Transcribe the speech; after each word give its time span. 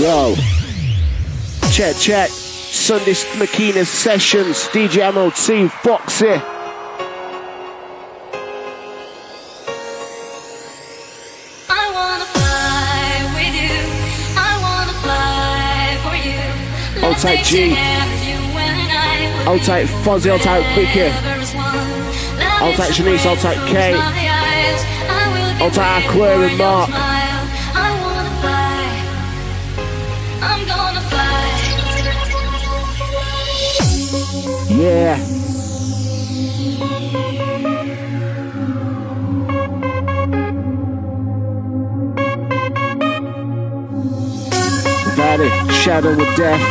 Yo. 0.00 0.34
Check, 1.70 1.94
check. 1.96 2.30
Sunday 2.30 3.12
Makina 3.36 3.84
Sessions. 3.84 4.68
DJ 4.68 5.12
MLT, 5.12 5.70
Foxy. 5.70 6.40
Tight 17.20 17.44
G. 17.44 17.74
Tight 19.66 19.86
Fozzy, 20.02 20.42
tight 20.42 20.64
Vicky. 20.74 21.10
Tight 22.74 22.92
Shanice, 22.94 23.42
tight 23.42 23.68
Kate. 23.68 24.00
Hold 25.58 25.74
tight 25.74 26.06
Aqua 26.06 26.46
and 26.46 26.56
Mark. 26.56 26.99
Yeah. 34.80 35.16
Valley, 45.16 45.50
shadow 45.70 46.12
of 46.12 46.18
death. 46.34 46.62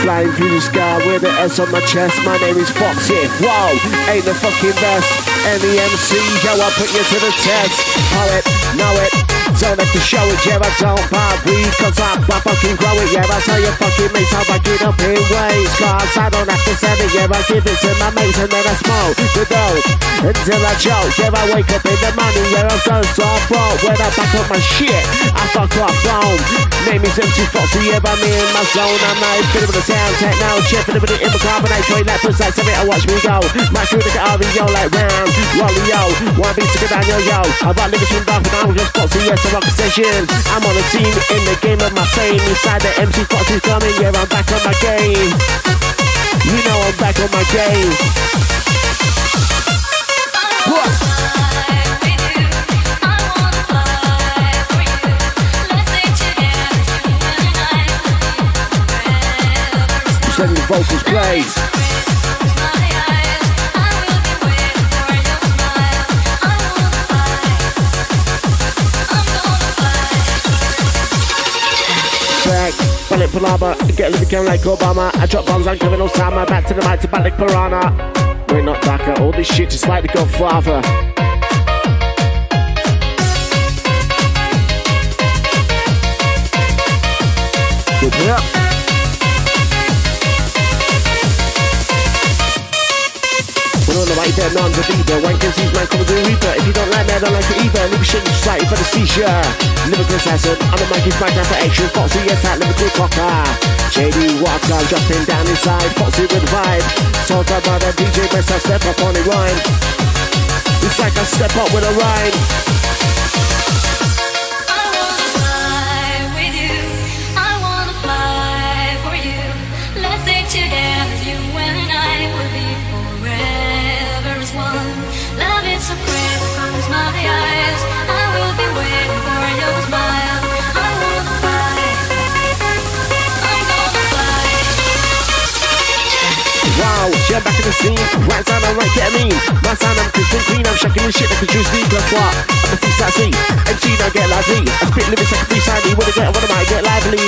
Flying 0.00 0.30
through 0.32 0.48
the 0.48 0.60
sky 0.62 0.96
with 1.06 1.20
the 1.20 1.28
S 1.28 1.58
on 1.58 1.70
my 1.70 1.80
chest. 1.80 2.16
My 2.24 2.38
name 2.38 2.56
is 2.56 2.70
Foxy. 2.70 3.12
Whoa, 3.44 3.76
ain't 4.10 4.24
the 4.24 4.32
fucking 4.32 4.70
best. 4.80 5.28
Any 5.44 5.78
MC, 5.78 6.16
yo, 6.46 6.54
I 6.56 6.70
put 6.72 6.88
you 6.94 7.04
to 7.04 7.18
the 7.20 7.32
test. 7.44 7.84
It, 8.32 8.78
know 8.78 8.94
it. 9.02 9.17
Don't 9.58 9.74
have 9.74 9.90
to 9.90 9.98
show 9.98 10.22
it, 10.22 10.38
yeah, 10.46 10.62
I 10.62 10.70
don't 10.78 11.02
buy 11.10 11.34
weed 11.42 11.72
Cause 11.82 11.98
I, 11.98 12.14
I 12.14 12.38
fucking 12.46 12.78
grow 12.78 12.94
it, 13.02 13.10
yeah, 13.10 13.26
I 13.26 13.38
tell 13.42 13.58
you 13.58 13.74
fucking 13.74 14.14
mates 14.14 14.30
how 14.30 14.46
I 14.46 14.58
get 14.62 14.80
up 14.86 14.94
in 15.02 15.18
ways 15.18 15.70
Cause 15.74 16.14
I 16.14 16.30
don't 16.30 16.46
have 16.46 16.62
to 16.62 16.74
send 16.78 16.98
it, 17.02 17.10
yeah, 17.10 17.26
I 17.26 17.42
give 17.42 17.66
it 17.66 17.78
to 17.82 17.90
my 17.98 18.14
mates 18.14 18.38
And 18.38 18.46
then 18.46 18.62
I 18.62 18.74
smoke 18.78 19.18
the 19.18 19.44
dough 19.50 19.98
until 20.18 20.62
I 20.62 20.74
choke. 20.78 21.14
Yeah, 21.14 21.30
I 21.30 21.42
wake 21.54 21.70
up 21.70 21.82
in 21.86 21.98
the 21.98 22.10
morning, 22.14 22.46
yeah, 22.54 22.70
I'm 22.70 22.80
going 22.86 23.10
so 23.18 23.26
broke 23.50 23.82
When 23.82 23.98
I 23.98 24.08
back 24.14 24.32
up 24.38 24.46
my 24.46 24.62
shit, 24.62 25.04
I 25.34 25.44
fuck 25.50 25.74
off 25.82 25.94
phone 26.06 26.38
Name 26.86 27.02
is 27.02 27.18
MC 27.18 27.44
Foxy, 27.50 27.90
yeah, 27.90 28.00
I'm 28.00 28.22
in 28.24 28.48
my 28.54 28.64
zone. 28.72 29.00
I'm 29.04 29.18
like, 29.20 29.44
bit 29.52 29.66
of 29.66 29.74
the 29.74 29.82
sound, 29.84 30.14
techno, 30.22 30.62
chip, 30.70 30.86
bit 30.86 31.02
of 31.02 31.32
the 31.34 31.40
carbonate 31.42 31.84
Trade 31.84 32.06
like 32.06 32.22
seven, 32.22 32.74
I 32.78 32.84
watch 32.86 33.04
me 33.04 33.18
go. 33.20 33.42
My 33.74 33.84
crew, 33.84 34.00
the 34.00 34.08
RVO 34.08 34.64
like 34.72 34.90
round, 34.94 35.30
yo 35.84 36.07
One 36.18 36.50
beat 36.58 36.66
to 36.66 36.78
get 36.82 36.90
down, 36.90 37.06
yo, 37.06 37.14
yo 37.30 37.38
I 37.62 37.70
got 37.78 37.94
lyrics 37.94 38.10
from 38.10 38.26
and 38.26 38.50
I'm 38.58 38.74
just 38.74 38.90
Foxy, 38.90 39.22
yes, 39.22 39.38
rock 39.54 39.62
session. 39.70 40.26
I'm 40.50 40.66
on 40.66 40.74
the 40.74 40.82
team 40.90 41.06
in 41.06 41.42
the 41.46 41.54
game 41.62 41.78
of 41.78 41.94
my 41.94 42.02
fame. 42.10 42.42
Inside 42.42 42.82
the 42.82 42.90
MC 42.98 43.22
Fox 43.30 43.46
is 43.54 43.62
coming, 43.62 43.94
yeah, 44.02 44.10
I'm 44.10 44.26
back 44.26 44.50
on 44.50 44.58
my 44.66 44.74
game. 44.82 45.30
You 46.42 46.58
know 46.66 46.74
I'm 46.74 46.96
back 46.98 47.14
on 47.22 47.30
my 47.30 47.44
game. 47.54 47.94
What? 50.66 50.90
Letting 60.38 60.54
the 60.54 60.66
vocals 60.66 61.02
play. 61.04 62.07
Bullet 72.48 73.28
Palaba, 73.30 73.78
uh, 73.78 73.86
get 73.88 74.08
a 74.08 74.18
living 74.18 74.44
like 74.46 74.60
Obama. 74.60 75.14
I 75.16 75.26
drop 75.26 75.44
bombs 75.44 75.66
on 75.66 75.78
Kevin 75.78 76.00
Osama. 76.00 76.46
Back 76.46 76.66
to 76.68 76.74
the 76.74 76.80
mic 76.88 77.00
to 77.00 77.08
Balik 77.08 77.36
Piranha. 77.36 77.92
We're 78.48 78.62
not 78.62 78.80
DACA, 78.82 79.20
all 79.20 79.32
this 79.32 79.46
shit 79.46 79.68
just 79.68 79.86
like 79.86 80.02
the 80.02 80.08
Godfather. 80.08 80.80
Good 88.00 88.67
up. 93.90 94.00
on 94.00 94.06
the 94.08 94.14
right 94.18 94.34
there, 94.36 94.50
none 94.52 94.72
the 94.72 94.82
leader. 94.92 95.18
Wankers, 95.24 95.56
he's 95.56 95.72
man, 95.72 95.86
come 95.88 96.04
the 96.04 96.14
reaper. 96.26 96.52
If 96.58 96.66
you 96.66 96.72
don't 96.72 96.90
like 96.90 97.06
me, 97.06 97.14
I 97.14 97.18
don't 97.20 97.32
like 97.32 97.48
it 97.48 97.64
either. 97.64 97.88
Never 97.88 98.04
shit 98.04 98.24
society 98.26 98.66
for 98.66 98.76
the 98.76 98.84
seizure. 98.84 99.42
Lyrical 99.88 100.16
assassin, 100.16 100.56
I'm 100.60 100.80
a 100.80 100.86
monkey 100.92 101.10
smack 101.16 101.32
down 101.32 101.46
for 101.48 101.58
action. 101.58 101.88
Foxy, 101.96 102.20
yes, 102.26 102.42
that 102.44 102.60
lyrical 102.60 102.90
cocker. 102.96 103.44
JD 103.94 104.42
Walker, 104.44 104.80
jumping 104.92 105.24
down 105.24 105.46
inside. 105.48 105.90
Foxy 105.96 106.28
with 106.28 106.44
vibe. 106.52 106.84
Talk 107.28 107.48
about 107.48 107.84
a 107.84 107.90
DJ, 107.96 108.28
best 108.32 108.52
I 108.52 108.58
step 108.58 108.84
up 108.84 109.00
on 109.00 109.14
the 109.14 109.22
rhyme. 109.24 109.60
It's 110.84 110.98
like 110.98 111.16
I 111.16 111.24
step 111.24 111.54
up 111.56 111.72
with 111.72 111.84
a 111.84 111.92
rhyme. 111.96 112.36
Wow, 114.68 115.28
back 137.48 137.56
in 137.56 137.64
the 137.64 137.76
scene. 137.80 138.02
Right 138.28 138.44
sound, 138.44 138.64
I'm 138.64 138.76
right, 138.76 138.92
get 138.92 139.08
me. 139.16 139.32
My 139.64 139.72
sound, 139.72 139.96
I'm 139.96 140.08
crystal 140.12 140.40
clean. 140.44 140.64
I'm 140.68 140.76
shaking 140.76 141.04
this 141.08 141.16
shit 141.16 141.28
like 141.32 141.40
a 141.40 141.48
juice 141.48 141.70
league. 141.72 141.88
Guess 141.88 142.08
what? 142.12 142.32
I'm 142.36 142.68
the 142.68 142.76
freestyle 142.76 143.12
C. 143.16 143.32
MC, 143.32 143.84
now 143.96 144.12
get 144.12 144.28
lively. 144.28 144.68
I 144.68 144.84
spit 144.84 145.06
lyrics 145.08 145.32
like 145.32 145.42
a 145.42 145.48
freestyle 145.48 145.80
D. 145.80 145.88
I 145.96 146.12
get, 146.12 146.28
what 146.28 146.44
am 146.44 146.52
I? 146.52 146.60
Get 146.68 146.82
lively. 146.84 147.24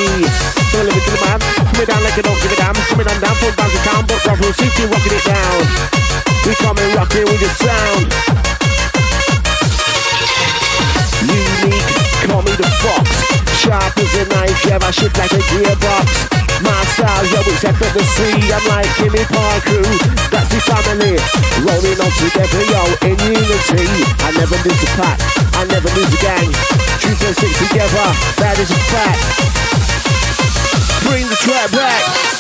Don't 0.73 0.85
live 0.85 1.01
to 1.01 1.11
the 1.11 1.21
man. 1.25 1.41
Coming 1.41 1.89
down 1.89 2.01
like 2.05 2.19
I 2.21 2.23
don't 2.29 2.37
give 2.37 2.53
a 2.53 2.57
damn. 2.61 2.77
Coming 2.77 3.09
on 3.09 3.19
down, 3.25 3.35
full 3.41 3.55
bounce 3.57 3.81
town. 3.81 4.03
But 4.05 4.21
rock 4.29 4.39
real 4.45 4.53
city, 4.61 4.85
rocking 4.93 5.17
it 5.17 5.25
down. 5.25 5.61
We 6.45 6.53
coming 6.61 6.91
rocking 6.93 7.25
with 7.25 7.41
the 7.41 7.51
sound. 7.57 8.09
Unique, 11.25 11.89
call 12.29 12.43
me 12.45 12.53
the 12.61 12.69
fox. 12.85 13.09
Sharp 13.65 13.97
as 13.97 14.13
a 14.21 14.25
knife, 14.29 14.61
yeah, 14.69 14.85
I 14.85 14.91
shit 14.93 15.13
like 15.17 15.33
a 15.33 15.41
gearbox. 15.49 16.40
My 16.63 16.85
style, 16.93 17.25
yo, 17.33 17.41
it's 17.49 17.65
effortlessly. 17.65 18.37
I'm 18.53 18.65
like 18.69 18.87
Kimmy 19.01 19.25
Parker, 19.33 19.81
that's 20.29 20.53
the 20.53 20.61
family. 20.69 21.17
Rolling 21.65 21.99
on 22.01 22.13
together, 22.21 22.63
yo, 22.69 22.83
in 23.09 23.17
unity. 23.17 23.89
I 24.21 24.33
never 24.37 24.57
lose 24.61 24.83
a 24.83 24.91
pack, 25.01 25.19
I 25.57 25.65
never 25.65 25.89
lose 25.97 26.13
a 26.13 26.21
gang. 26.21 26.53
Truth 27.01 27.25
and 27.25 27.37
stick 27.37 27.55
together, 27.69 28.07
that 28.45 28.59
is 28.59 28.71
a 28.71 28.81
fact. 28.93 29.21
Bring 31.09 31.27
the 31.29 31.37
trap 31.37 31.71
back. 31.73 32.40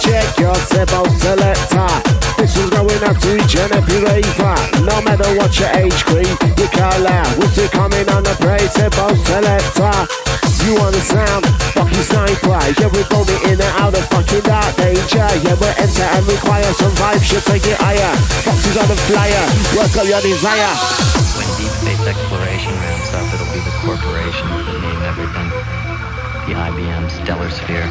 Check 0.00 0.38
your 0.38 0.54
Sebo 0.68 1.06
selector. 1.20 1.88
This 2.36 2.56
is 2.56 2.68
going 2.70 3.02
out 3.04 3.16
to 3.20 3.30
every 3.72 4.00
raver. 4.04 4.56
No 4.84 5.00
matter 5.02 5.28
what 5.36 5.52
your 5.58 5.70
age 5.72 6.04
group, 6.04 6.28
you 6.58 6.68
call 6.68 7.06
out. 7.06 7.28
Still 7.52 7.68
coming 7.70 8.08
on 8.10 8.22
the 8.24 8.36
praise 8.40 8.72
Sebo 8.76 9.16
selector. 9.24 9.96
You 10.66 10.74
want 10.82 10.98
the 10.98 11.00
sound, 11.00 11.46
fucking 11.78 12.06
sniper. 12.10 12.58
Yeah, 12.74 12.90
we're 12.90 13.06
going 13.06 13.38
in 13.46 13.60
and 13.60 13.74
out 13.78 13.94
of 13.94 14.04
fucking 14.10 14.42
dark 14.42 14.74
danger. 14.76 15.26
Yeah, 15.46 15.54
we're 15.54 15.76
enter 15.78 16.08
and 16.10 16.26
require 16.26 16.66
some 16.74 16.92
vibes, 16.98 17.22
should 17.22 17.44
take 17.46 17.64
it 17.64 17.78
higher. 17.78 18.12
Foxes 18.42 18.76
on 18.76 18.88
the 18.90 18.98
flyer, 19.06 19.44
work 19.78 19.94
up 19.94 20.06
your 20.10 20.20
desire. 20.20 20.74
When 21.38 21.46
deep 21.54 21.70
space 21.70 22.02
exploration 22.02 22.74
ramps 22.82 23.14
up, 23.14 23.30
it'll 23.30 23.46
be 23.54 23.62
the 23.62 23.76
corporations 23.86 24.66
that 24.66 24.78
name 24.82 25.02
everything. 25.06 25.48
The 26.50 26.54
IBM 26.58 27.10
Stellar 27.22 27.50
Sphere 27.50 27.86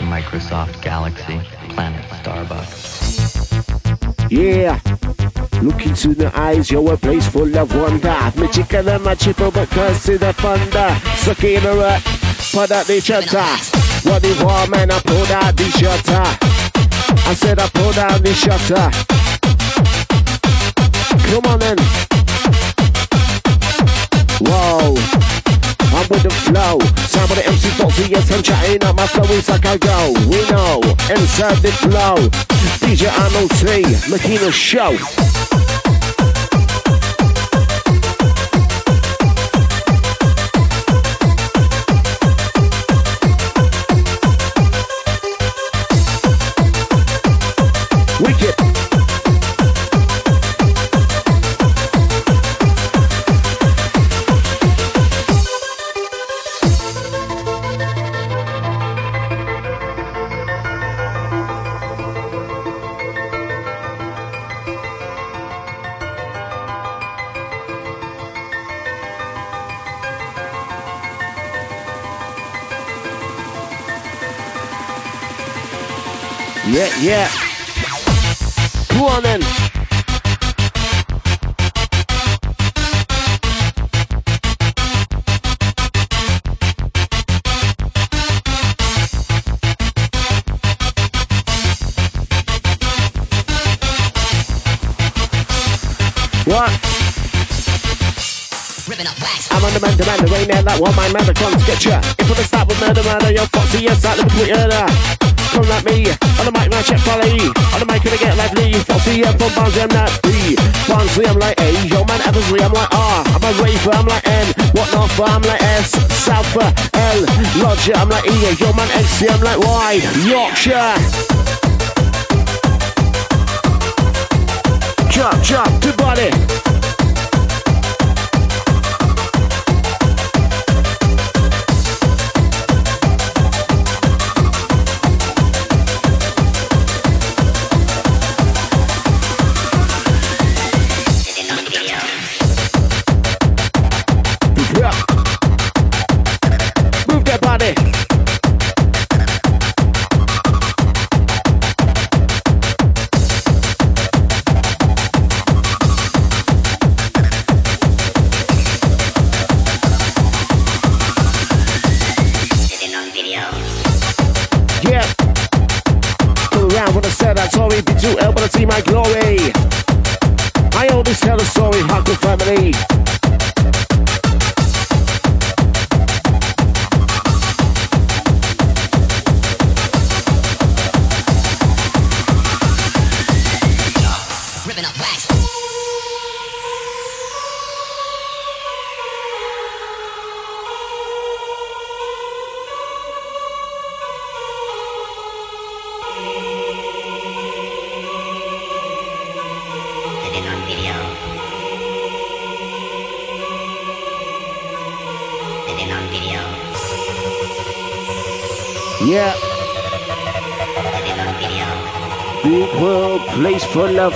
Microsoft, 0.00 0.80
Galaxy, 0.82 1.40
Planet, 1.70 2.04
Starbucks. 2.22 3.50
Yeah. 4.30 4.80
Look 5.62 5.84
into 5.84 6.14
the 6.14 6.30
eyes, 6.34 6.70
you're 6.70 6.94
a 6.94 6.96
place 6.96 7.28
full 7.28 7.56
of 7.58 7.74
wonder. 7.74 8.32
Magical 8.36 8.88
and 8.88 9.04
magical, 9.04 9.50
but 9.50 9.68
curse 9.70 9.98
see 9.98 10.16
the 10.16 10.32
thunder. 10.32 10.96
Suck 11.16 11.44
in 11.44 11.62
the 11.62 11.74
rut, 11.74 12.02
put 12.52 12.70
out 12.70 12.86
the 12.86 13.00
shutter. 13.00 13.44
What 14.08 14.24
you 14.24 14.34
want, 14.44 14.70
man? 14.70 14.90
I 14.90 15.00
pulled 15.00 15.30
out 15.30 15.56
the 15.56 15.64
shutter. 15.64 16.24
I 17.28 17.34
said 17.34 17.58
I 17.58 17.68
pulled 17.68 17.98
out 17.98 18.22
the 18.22 18.32
shutter. 18.32 18.90
Come 21.28 21.46
on 21.46 21.58
then. 21.58 21.76
Whoa. 24.40 25.39
I'm 26.00 26.08
with 26.08 26.22
the 26.22 26.30
flow. 26.30 26.78
Some 27.08 27.24
of 27.24 27.36
the 27.36 27.46
MC 27.46 27.68
Foxy, 27.76 28.08
yes, 28.08 28.32
I'm 28.32 28.42
chatting 28.42 28.82
up 28.84 28.96
my 28.96 29.06
flow 29.06 29.24
in 29.24 29.42
Sakago. 29.42 30.16
We 30.30 30.40
know, 30.48 30.80
inside 31.10 31.58
the 31.60 31.72
flow. 31.72 32.16
DJ 32.80 33.08
MLT, 33.28 34.10
making 34.10 34.38
a 34.38 34.50
show. 34.50 34.92
We 48.24 48.32
can 48.34 48.49
Yeah, 76.72 76.86
yeah. 77.02 77.28
Go 78.90 79.06
on 79.06 79.24
then. 79.24 79.40
What? 96.46 96.70
I'm 99.50 99.64
on 99.64 99.72
the 99.74 99.80
man, 99.80 99.96
the 99.96 100.04
man, 100.06 100.18
the 100.18 100.30
rain 100.30 100.46
there, 100.46 100.62
that 100.62 100.78
one, 100.80 100.94
my 100.94 101.12
man, 101.12 101.26
the 101.26 101.34
clones 101.34 101.64
get 101.66 101.84
ya. 101.84 101.98
If 101.98 102.30
I 102.30 102.42
start 102.44 102.68
with 102.68 102.80
murder, 102.80 103.02
murder, 103.02 103.32
yo, 103.32 103.44
foxy, 103.46 103.82
yes, 103.82 104.00
that, 104.02 104.18
let 104.18 104.26
me 104.26 104.38
put 104.38 104.48
you 104.48 104.54
there 104.54 105.19
come 105.50 105.66
like 105.68 105.84
me. 105.84 106.06
On 106.38 106.44
the 106.46 106.52
mic, 106.54 106.70
man, 106.70 106.82
check 106.84 107.00
folly. 107.02 107.50
On 107.74 107.78
the 107.82 107.86
mic, 107.86 108.02
gonna 108.02 108.16
get 108.16 108.36
lively. 108.36 108.72
Foxy, 108.86 109.20
yeah, 109.20 109.32
from 109.34 109.50
Barnsley, 109.54 109.82
I'm 109.82 109.90
B. 110.22 110.56
Barnsley, 110.86 111.26
I'm 111.26 111.38
like 111.38 111.58
A. 111.60 111.70
Yo, 111.90 112.04
man, 112.04 112.20
Eversley, 112.22 112.60
I'm 112.62 112.72
like 112.72 112.92
R. 112.94 113.24
I'm 113.34 113.42
a 113.42 113.50
raver, 113.58 113.92
I'm 113.92 114.06
like 114.06 114.26
N. 114.26 114.46
What 114.72 114.88
North, 114.94 115.20
I'm 115.20 115.42
like 115.42 115.62
S. 115.62 115.90
South, 116.14 116.56
L. 116.56 117.18
Lodger, 117.62 117.94
I'm 117.94 118.08
like 118.08 118.26
E. 118.26 118.36
Yo, 118.58 118.72
man, 118.72 118.88
XC, 118.94 119.28
I'm 119.28 119.40
like 119.42 119.58
Y. 119.58 119.92
Yorkshire. 120.24 120.94
Drop, 125.10 125.36
drop, 125.42 125.70
to 125.82 125.92
body. 125.98 126.69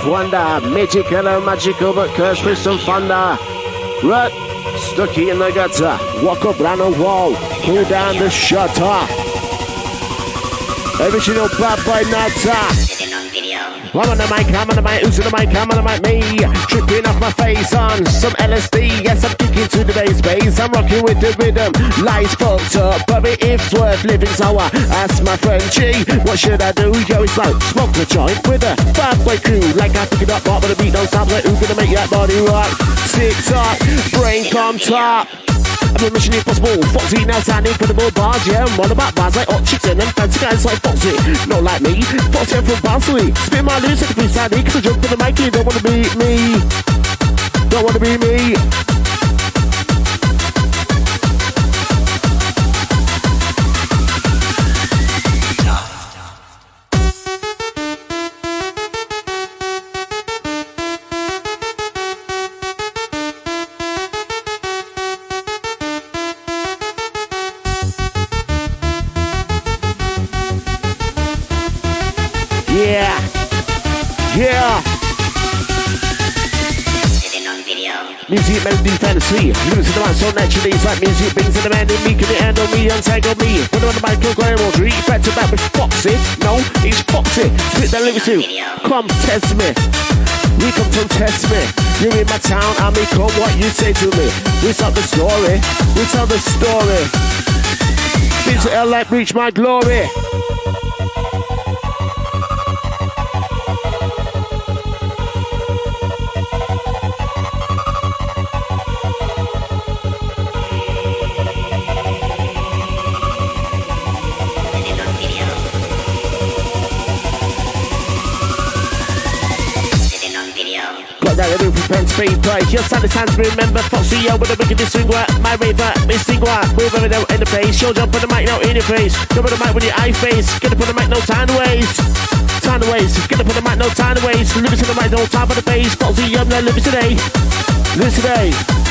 Wonder. 0.05 0.59
Magical 0.69 1.27
and 1.27 1.45
magical, 1.45 1.93
but 1.93 2.09
cursed 2.15 2.45
with 2.45 2.57
some 2.57 2.79
thunder. 2.79 3.37
Rut, 4.03 4.31
stucky 4.77 5.29
in 5.29 5.39
the 5.39 5.51
gutter. 5.51 5.97
Walk 6.23 6.45
up 6.45 6.59
round 6.59 6.81
a 6.81 6.89
wall, 7.01 7.35
pull 7.63 7.83
down 7.85 8.17
the 8.17 8.29
shutter. 8.29 9.05
Original 11.03 11.49
bad 11.59 11.85
by 11.85 12.01
nutter. 12.09 12.84
I'm 13.93 14.09
on 14.09 14.17
the 14.17 14.27
mic, 14.27 14.47
I'm 14.49 14.69
on 14.69 14.75
the 14.75 14.81
mic, 14.81 15.03
who's 15.03 15.19
on 15.19 15.29
the 15.29 15.35
mic, 15.37 15.49
I'm 15.55 15.69
on 15.69 15.77
the 15.77 15.85
mic, 15.85 16.01
me. 16.03 16.21
Tripping 16.67 17.05
off 17.05 17.19
my 17.19 17.31
face 17.31 17.73
on 17.73 18.05
some 18.05 18.33
LSD. 18.33 19.03
Yes, 19.03 19.23
I'm 19.23 19.35
kicking 19.37 19.67
to 19.67 19.83
the 19.83 19.93
bass 19.93 20.21
bass. 20.21 20.59
I'm 20.59 20.71
rocking 20.71 21.03
with 21.03 21.19
the 21.21 21.31
rhythm. 21.37 21.71
Life's 22.03 22.35
fucked 22.35 22.75
up, 22.75 23.05
but 23.07 23.23
it's 23.25 23.73
worth 23.73 24.03
living. 24.03 24.29
So 24.29 24.57
I 24.57 24.67
asked 24.99 25.23
my 25.23 25.37
friend 25.37 25.63
G, 25.71 26.03
what 26.25 26.39
should 26.39 26.61
I 26.61 26.71
do? 26.71 26.91
Yo, 27.07 27.23
it's 27.23 27.37
like 27.37 27.55
smoke 27.71 27.93
the 27.93 28.05
joint 28.05 28.39
with 28.47 28.63
a 28.63 28.75
boy 29.23 29.37
crew. 29.37 29.61
Like 29.73 29.95
I 29.95 30.05
pick 30.05 30.23
it 30.23 30.29
up, 30.29 30.43
but 30.43 30.61
the 30.61 30.75
beat 30.75 30.93
don't 30.93 31.07
stop. 31.07 31.29
Like 31.29 31.43
who's 31.43 31.59
gonna 31.59 31.75
make 31.75 31.93
that 31.93 32.09
body 32.09 32.39
rock? 32.47 32.69
Tick 33.13 33.35
tock, 33.45 33.79
brain 34.11 34.49
come 34.51 34.77
top. 34.77 35.44
I'm 35.95 36.07
a 36.07 36.11
mission 36.11 36.33
impossible. 36.33 36.81
Foxy 36.91 37.25
now 37.25 37.39
the 37.39 37.93
more 37.93 38.11
bars, 38.11 38.45
yeah. 38.47 38.65
I'm 38.65 38.79
all 38.79 38.91
about 38.91 39.15
bars 39.15 39.35
like 39.35 39.47
chicken 39.65 39.99
and 39.99 40.11
fancy 40.15 40.39
guys 40.39 40.65
like 40.65 40.79
Foxy. 40.81 41.15
Not 41.47 41.63
like 41.63 41.81
me. 41.81 42.01
Foxy, 42.33 42.55
I'm 42.57 42.65
from 42.65 42.81
Barnsley. 42.81 43.33
Spit 43.33 43.63
my 43.63 43.79
lyrics 43.79 44.03
at 44.03 44.09
the 44.09 44.21
freestyle, 44.21 44.65
cause 44.65 44.75
I 44.75 44.81
jump 44.81 45.01
for 45.01 45.15
the 45.15 45.17
mic, 45.23 45.39
you 45.39 45.51
don't 45.51 45.65
wanna 45.65 45.81
be 45.81 46.03
me. 46.19 46.59
Don't 47.69 47.83
wanna 47.83 47.99
be 47.99 48.17
me. 48.17 48.94
Fantasy. 79.25 79.53
Losing 79.75 79.93
the 79.93 79.99
mind 79.99 80.17
so 80.17 80.31
naturally. 80.31 80.71
It's 80.71 80.85
like 80.85 81.01
music 81.01 81.33
brings 81.33 81.55
in 81.55 81.63
the 81.63 81.69
man 81.69 81.89
in 81.89 81.99
me. 82.03 82.13
Can 82.13 82.29
it 82.29 82.41
handle 82.41 82.67
me? 82.69 82.89
Untangle 82.89 83.35
me. 83.41 83.65
I'm 83.73 83.83
on 83.83 83.93
the 83.95 84.03
mic, 84.05 84.21
you're 84.21 84.35
going 84.35 84.57
to 84.57 84.81
read 84.81 85.05
back 85.07 85.21
to 85.23 85.31
back 85.35 85.51
with 85.51 85.61
Foxy. 85.73 86.15
No, 86.41 86.61
it's 86.85 87.01
Foxy. 87.09 87.49
Spit 87.75 87.91
that 87.91 88.01
lyrics 88.03 88.25
too. 88.25 88.41
Come 88.85 89.07
test 89.25 89.55
me. 89.57 89.69
We 90.61 90.71
come 90.71 90.89
to 90.91 91.03
test 91.09 91.49
me. 91.49 91.61
You're 92.01 92.15
in 92.21 92.27
my 92.27 92.39
town, 92.39 92.69
I 92.79 92.89
may 92.91 93.05
come 93.11 93.31
what 93.39 93.51
you 93.57 93.69
say 93.69 93.93
to 93.93 94.07
me. 94.17 94.27
We 94.63 94.73
tell 94.73 94.91
the 94.91 95.03
story. 95.03 95.59
We 95.95 96.03
tell 96.13 96.27
the 96.27 96.39
story. 96.39 97.01
Been 98.45 98.59
to 98.61 98.85
LA, 98.85 99.03
reach 99.09 99.33
my 99.33 99.51
glory. 99.51 100.05
Penn's 121.87 122.11
free 122.13 122.33
price. 122.41 122.71
Your 122.73 122.81
son 122.83 123.05
is 123.05 123.13
hands 123.13 123.37
remember 123.37 123.81
Foxy 123.93 124.17
yo 124.25 124.37
with 124.37 124.49
the 124.49 124.57
wickedest 124.57 124.93
swing 124.93 125.07
work. 125.07 125.29
My 125.41 125.55
raver, 125.55 125.93
missing 126.07 126.41
work. 126.41 126.65
Move 126.73 126.93
over 126.93 127.07
there 127.07 127.25
in 127.29 127.39
the 127.39 127.45
place. 127.45 127.77
Show 127.77 127.93
jump 127.93 128.13
on 128.13 128.21
the 128.21 128.27
mic 128.27 128.45
now 128.45 128.59
in 128.61 128.75
your 128.75 128.85
face. 128.85 129.13
Jump 129.33 129.45
on 129.45 129.53
the 129.53 129.61
mic 129.61 129.73
with 129.73 129.85
your 129.85 129.93
eye 129.97 130.11
face. 130.11 130.47
Get 130.59 130.73
up 130.73 130.81
on 130.81 130.87
the 130.87 130.95
mic, 130.97 131.09
no 131.09 131.19
time 131.21 131.47
to 131.47 131.55
waste. 131.57 132.01
Time 132.63 132.81
to 132.81 132.89
waste. 132.89 133.29
Get 133.29 133.39
up 133.39 133.47
on 133.47 133.55
the 133.55 133.61
mic, 133.61 133.77
no 133.77 133.89
time 133.89 134.15
to 134.17 134.25
waste. 134.25 134.55
Live 134.55 134.73
to 134.73 134.85
the 134.85 134.97
mic, 134.97 135.11
no 135.11 135.25
time 135.25 135.47
for 135.47 135.55
the 135.55 135.63
bass. 135.63 135.93
Foxy 135.95 136.25
yo, 136.25 136.43
now 136.43 136.61
live 136.61 136.81
today. 136.81 137.13
Live 137.97 138.15
today. 138.15 138.84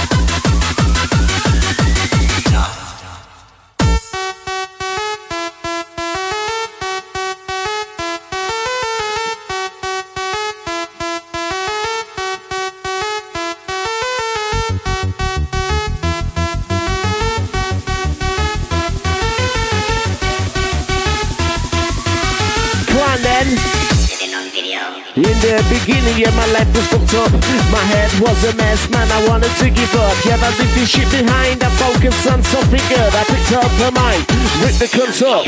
Head 27.95 28.11
was 28.19 28.39
a 28.51 28.53
mess, 28.59 28.91
man, 28.91 29.07
I 29.07 29.21
wanted 29.31 29.55
to 29.63 29.67
give 29.71 29.95
up. 29.95 30.17
Yeah, 30.27 30.39
I 30.43 30.51
leave 30.59 30.75
this 30.75 30.91
shit 30.91 31.09
behind, 31.15 31.63
I 31.63 31.71
focus 31.79 32.17
on 32.27 32.43
something 32.43 32.83
good. 32.91 33.13
I 33.15 33.23
picked 33.31 33.55
up 33.55 33.71
the 33.79 33.91
mic, 33.95 34.23
ripped 34.63 34.83
the 34.83 34.91
up. 35.31 35.45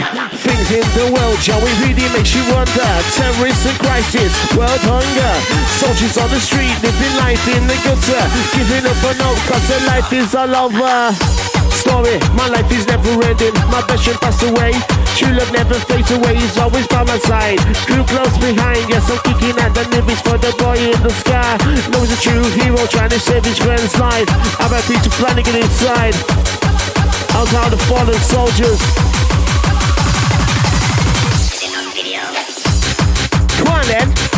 Things 0.46 0.68
in 0.70 0.86
the 0.94 1.06
world, 1.10 1.38
shall 1.42 1.58
we 1.58 1.70
really 1.82 2.06
makes 2.14 2.32
you 2.34 2.44
wonder. 2.54 2.90
Terrorists 3.18 3.66
and 3.66 3.78
crisis, 3.82 4.32
world 4.54 4.82
hunger. 4.86 5.34
Soldiers 5.82 6.16
on 6.22 6.30
the 6.30 6.40
street, 6.40 6.76
living 6.86 7.14
life 7.18 7.42
in 7.50 7.66
the 7.66 7.78
gutter. 7.82 8.22
Giving 8.54 8.86
up 8.86 9.00
on 9.02 9.16
hope, 9.18 9.42
cause 9.50 9.66
their 9.66 9.84
life 9.90 10.10
is 10.14 10.34
all 10.34 10.54
over 10.54 11.66
story. 11.86 12.18
My 12.34 12.48
life 12.48 12.70
is 12.72 12.86
never 12.86 13.10
ending. 13.22 13.54
My 13.70 13.82
friend 13.86 14.18
passed 14.20 14.42
away. 14.42 14.72
True 15.16 15.32
love 15.32 15.50
never 15.50 15.80
fades 15.88 16.10
away. 16.10 16.36
He's 16.36 16.58
always 16.58 16.86
by 16.88 17.02
my 17.04 17.16
side. 17.18 17.58
Crew 17.88 18.04
close 18.04 18.36
behind. 18.36 18.84
Yes, 18.92 19.08
I'm 19.08 19.16
kicking 19.24 19.56
at 19.56 19.72
the 19.72 19.88
lyrics 19.88 20.20
for 20.20 20.36
the 20.36 20.52
boy 20.60 20.76
in 20.76 21.00
the 21.00 21.08
sky. 21.08 21.56
No, 21.88 22.04
he's 22.04 22.12
a 22.12 22.20
true 22.20 22.44
hero 22.60 22.84
trying 22.86 23.08
to 23.08 23.18
save 23.18 23.44
his 23.44 23.58
friend's 23.58 23.96
life. 23.98 24.28
I'm 24.60 24.68
happy 24.68 25.00
to 25.00 25.10
Flanagan 25.16 25.56
inside. 25.56 26.14
Out 27.32 27.48
all 27.54 27.70
the 27.70 27.80
fallen 27.88 28.20
soldiers. 28.20 28.80
Come 33.56 33.68
on 33.72 33.86
then. 33.88 34.35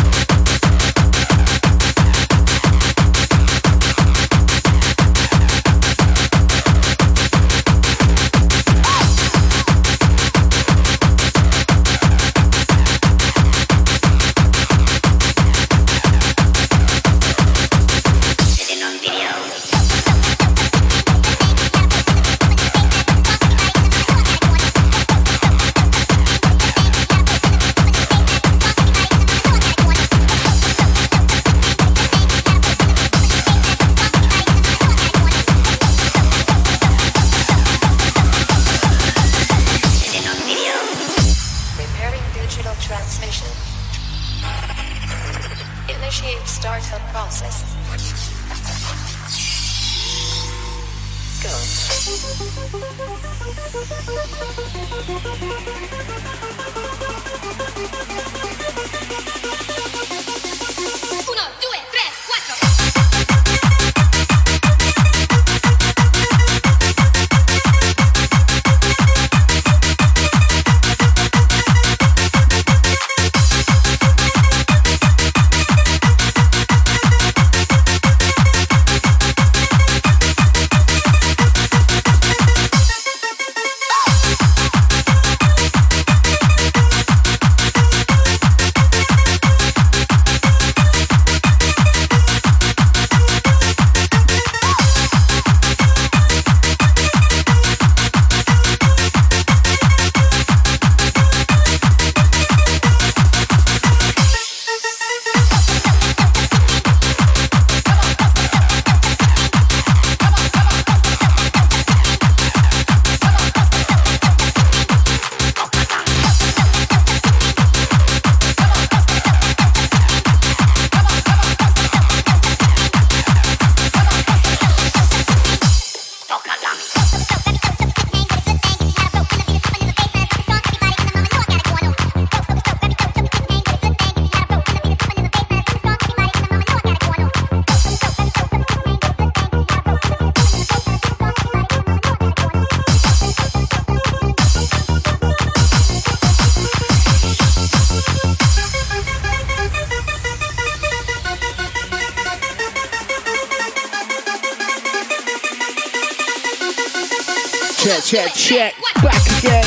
Check, 158.09 158.33
check, 158.33 158.73
back 159.05 159.21
again. 159.37 159.65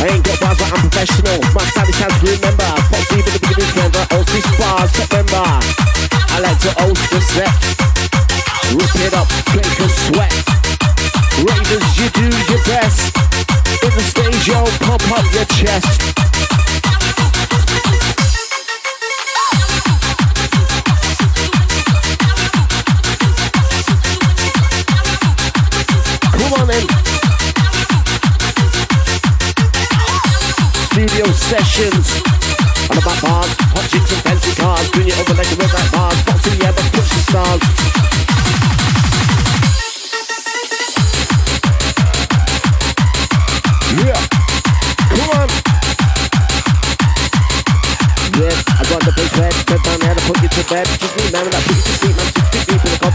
I 0.00 0.08
ain't 0.08 0.24
got 0.24 0.40
bars, 0.40 0.56
but 0.56 0.72
I'm 0.72 0.88
professional. 0.88 1.36
My 1.52 1.60
style 1.68 1.84
is 1.84 2.00
to 2.00 2.06
remember. 2.32 2.64
Foxy 2.88 3.16
with 3.20 3.28
the 3.28 3.40
beginning 3.44 3.76
member. 3.76 4.00
Host 4.08 4.32
this 4.32 4.48
bar, 4.56 4.88
September. 4.88 5.44
I 6.32 6.40
like 6.40 6.56
to 6.64 6.72
host 6.80 7.04
the 7.12 7.20
set. 7.20 7.52
Rip 8.72 8.88
it 9.04 9.12
up, 9.12 9.28
make 9.52 9.68
a 9.84 9.88
sweat. 10.08 10.32
Raiders, 11.44 11.84
you 12.00 12.08
do 12.08 12.24
your 12.24 12.64
best. 12.64 13.12
In 13.84 13.92
the 13.92 14.04
stage, 14.08 14.48
yo, 14.48 14.64
pump 14.80 15.04
up 15.12 15.28
your 15.36 15.44
chest. 15.44 16.00
Sessions. 31.36 32.22
On 32.90 32.98
about 32.98 33.18
bars, 33.22 33.50
hot 33.74 33.86
chicks 33.90 34.12
and 34.12 34.22
fancy 34.22 34.54
cars. 34.54 34.90
Bring 34.90 35.08
it 35.08 35.18
over 35.18 35.34
like 35.34 35.50
a 35.50 35.56
red 35.56 35.72
light 35.72 35.90
bars. 35.92 36.18
But 36.24 36.38
push 36.94 37.10
the 37.10 37.22
stars. 37.26 37.62
Yeah, 43.98 44.18
come 45.10 45.30
on. 45.34 45.48
Yeah, 48.38 48.54
I 48.78 48.82
got 48.90 49.00
the 49.02 49.12
big 49.16 49.30
red. 49.38 49.54
Bed 49.66 49.80
man, 49.86 50.00
how 50.02 50.14
to 50.14 50.22
put 50.26 50.42
you 50.42 50.48
to 50.48 50.62
bed. 50.70 50.86
Just 50.86 51.16
me, 51.16 51.24
man, 51.30 51.50
that 51.50 51.62
put 51.66 51.76
you 51.76 51.82
to 51.82 51.94
sleep, 51.98 52.16
man. 52.16 52.26
Just 52.34 52.46
stick 52.48 52.66
deep 52.68 52.84
in 52.84 52.92
the. 52.98 53.14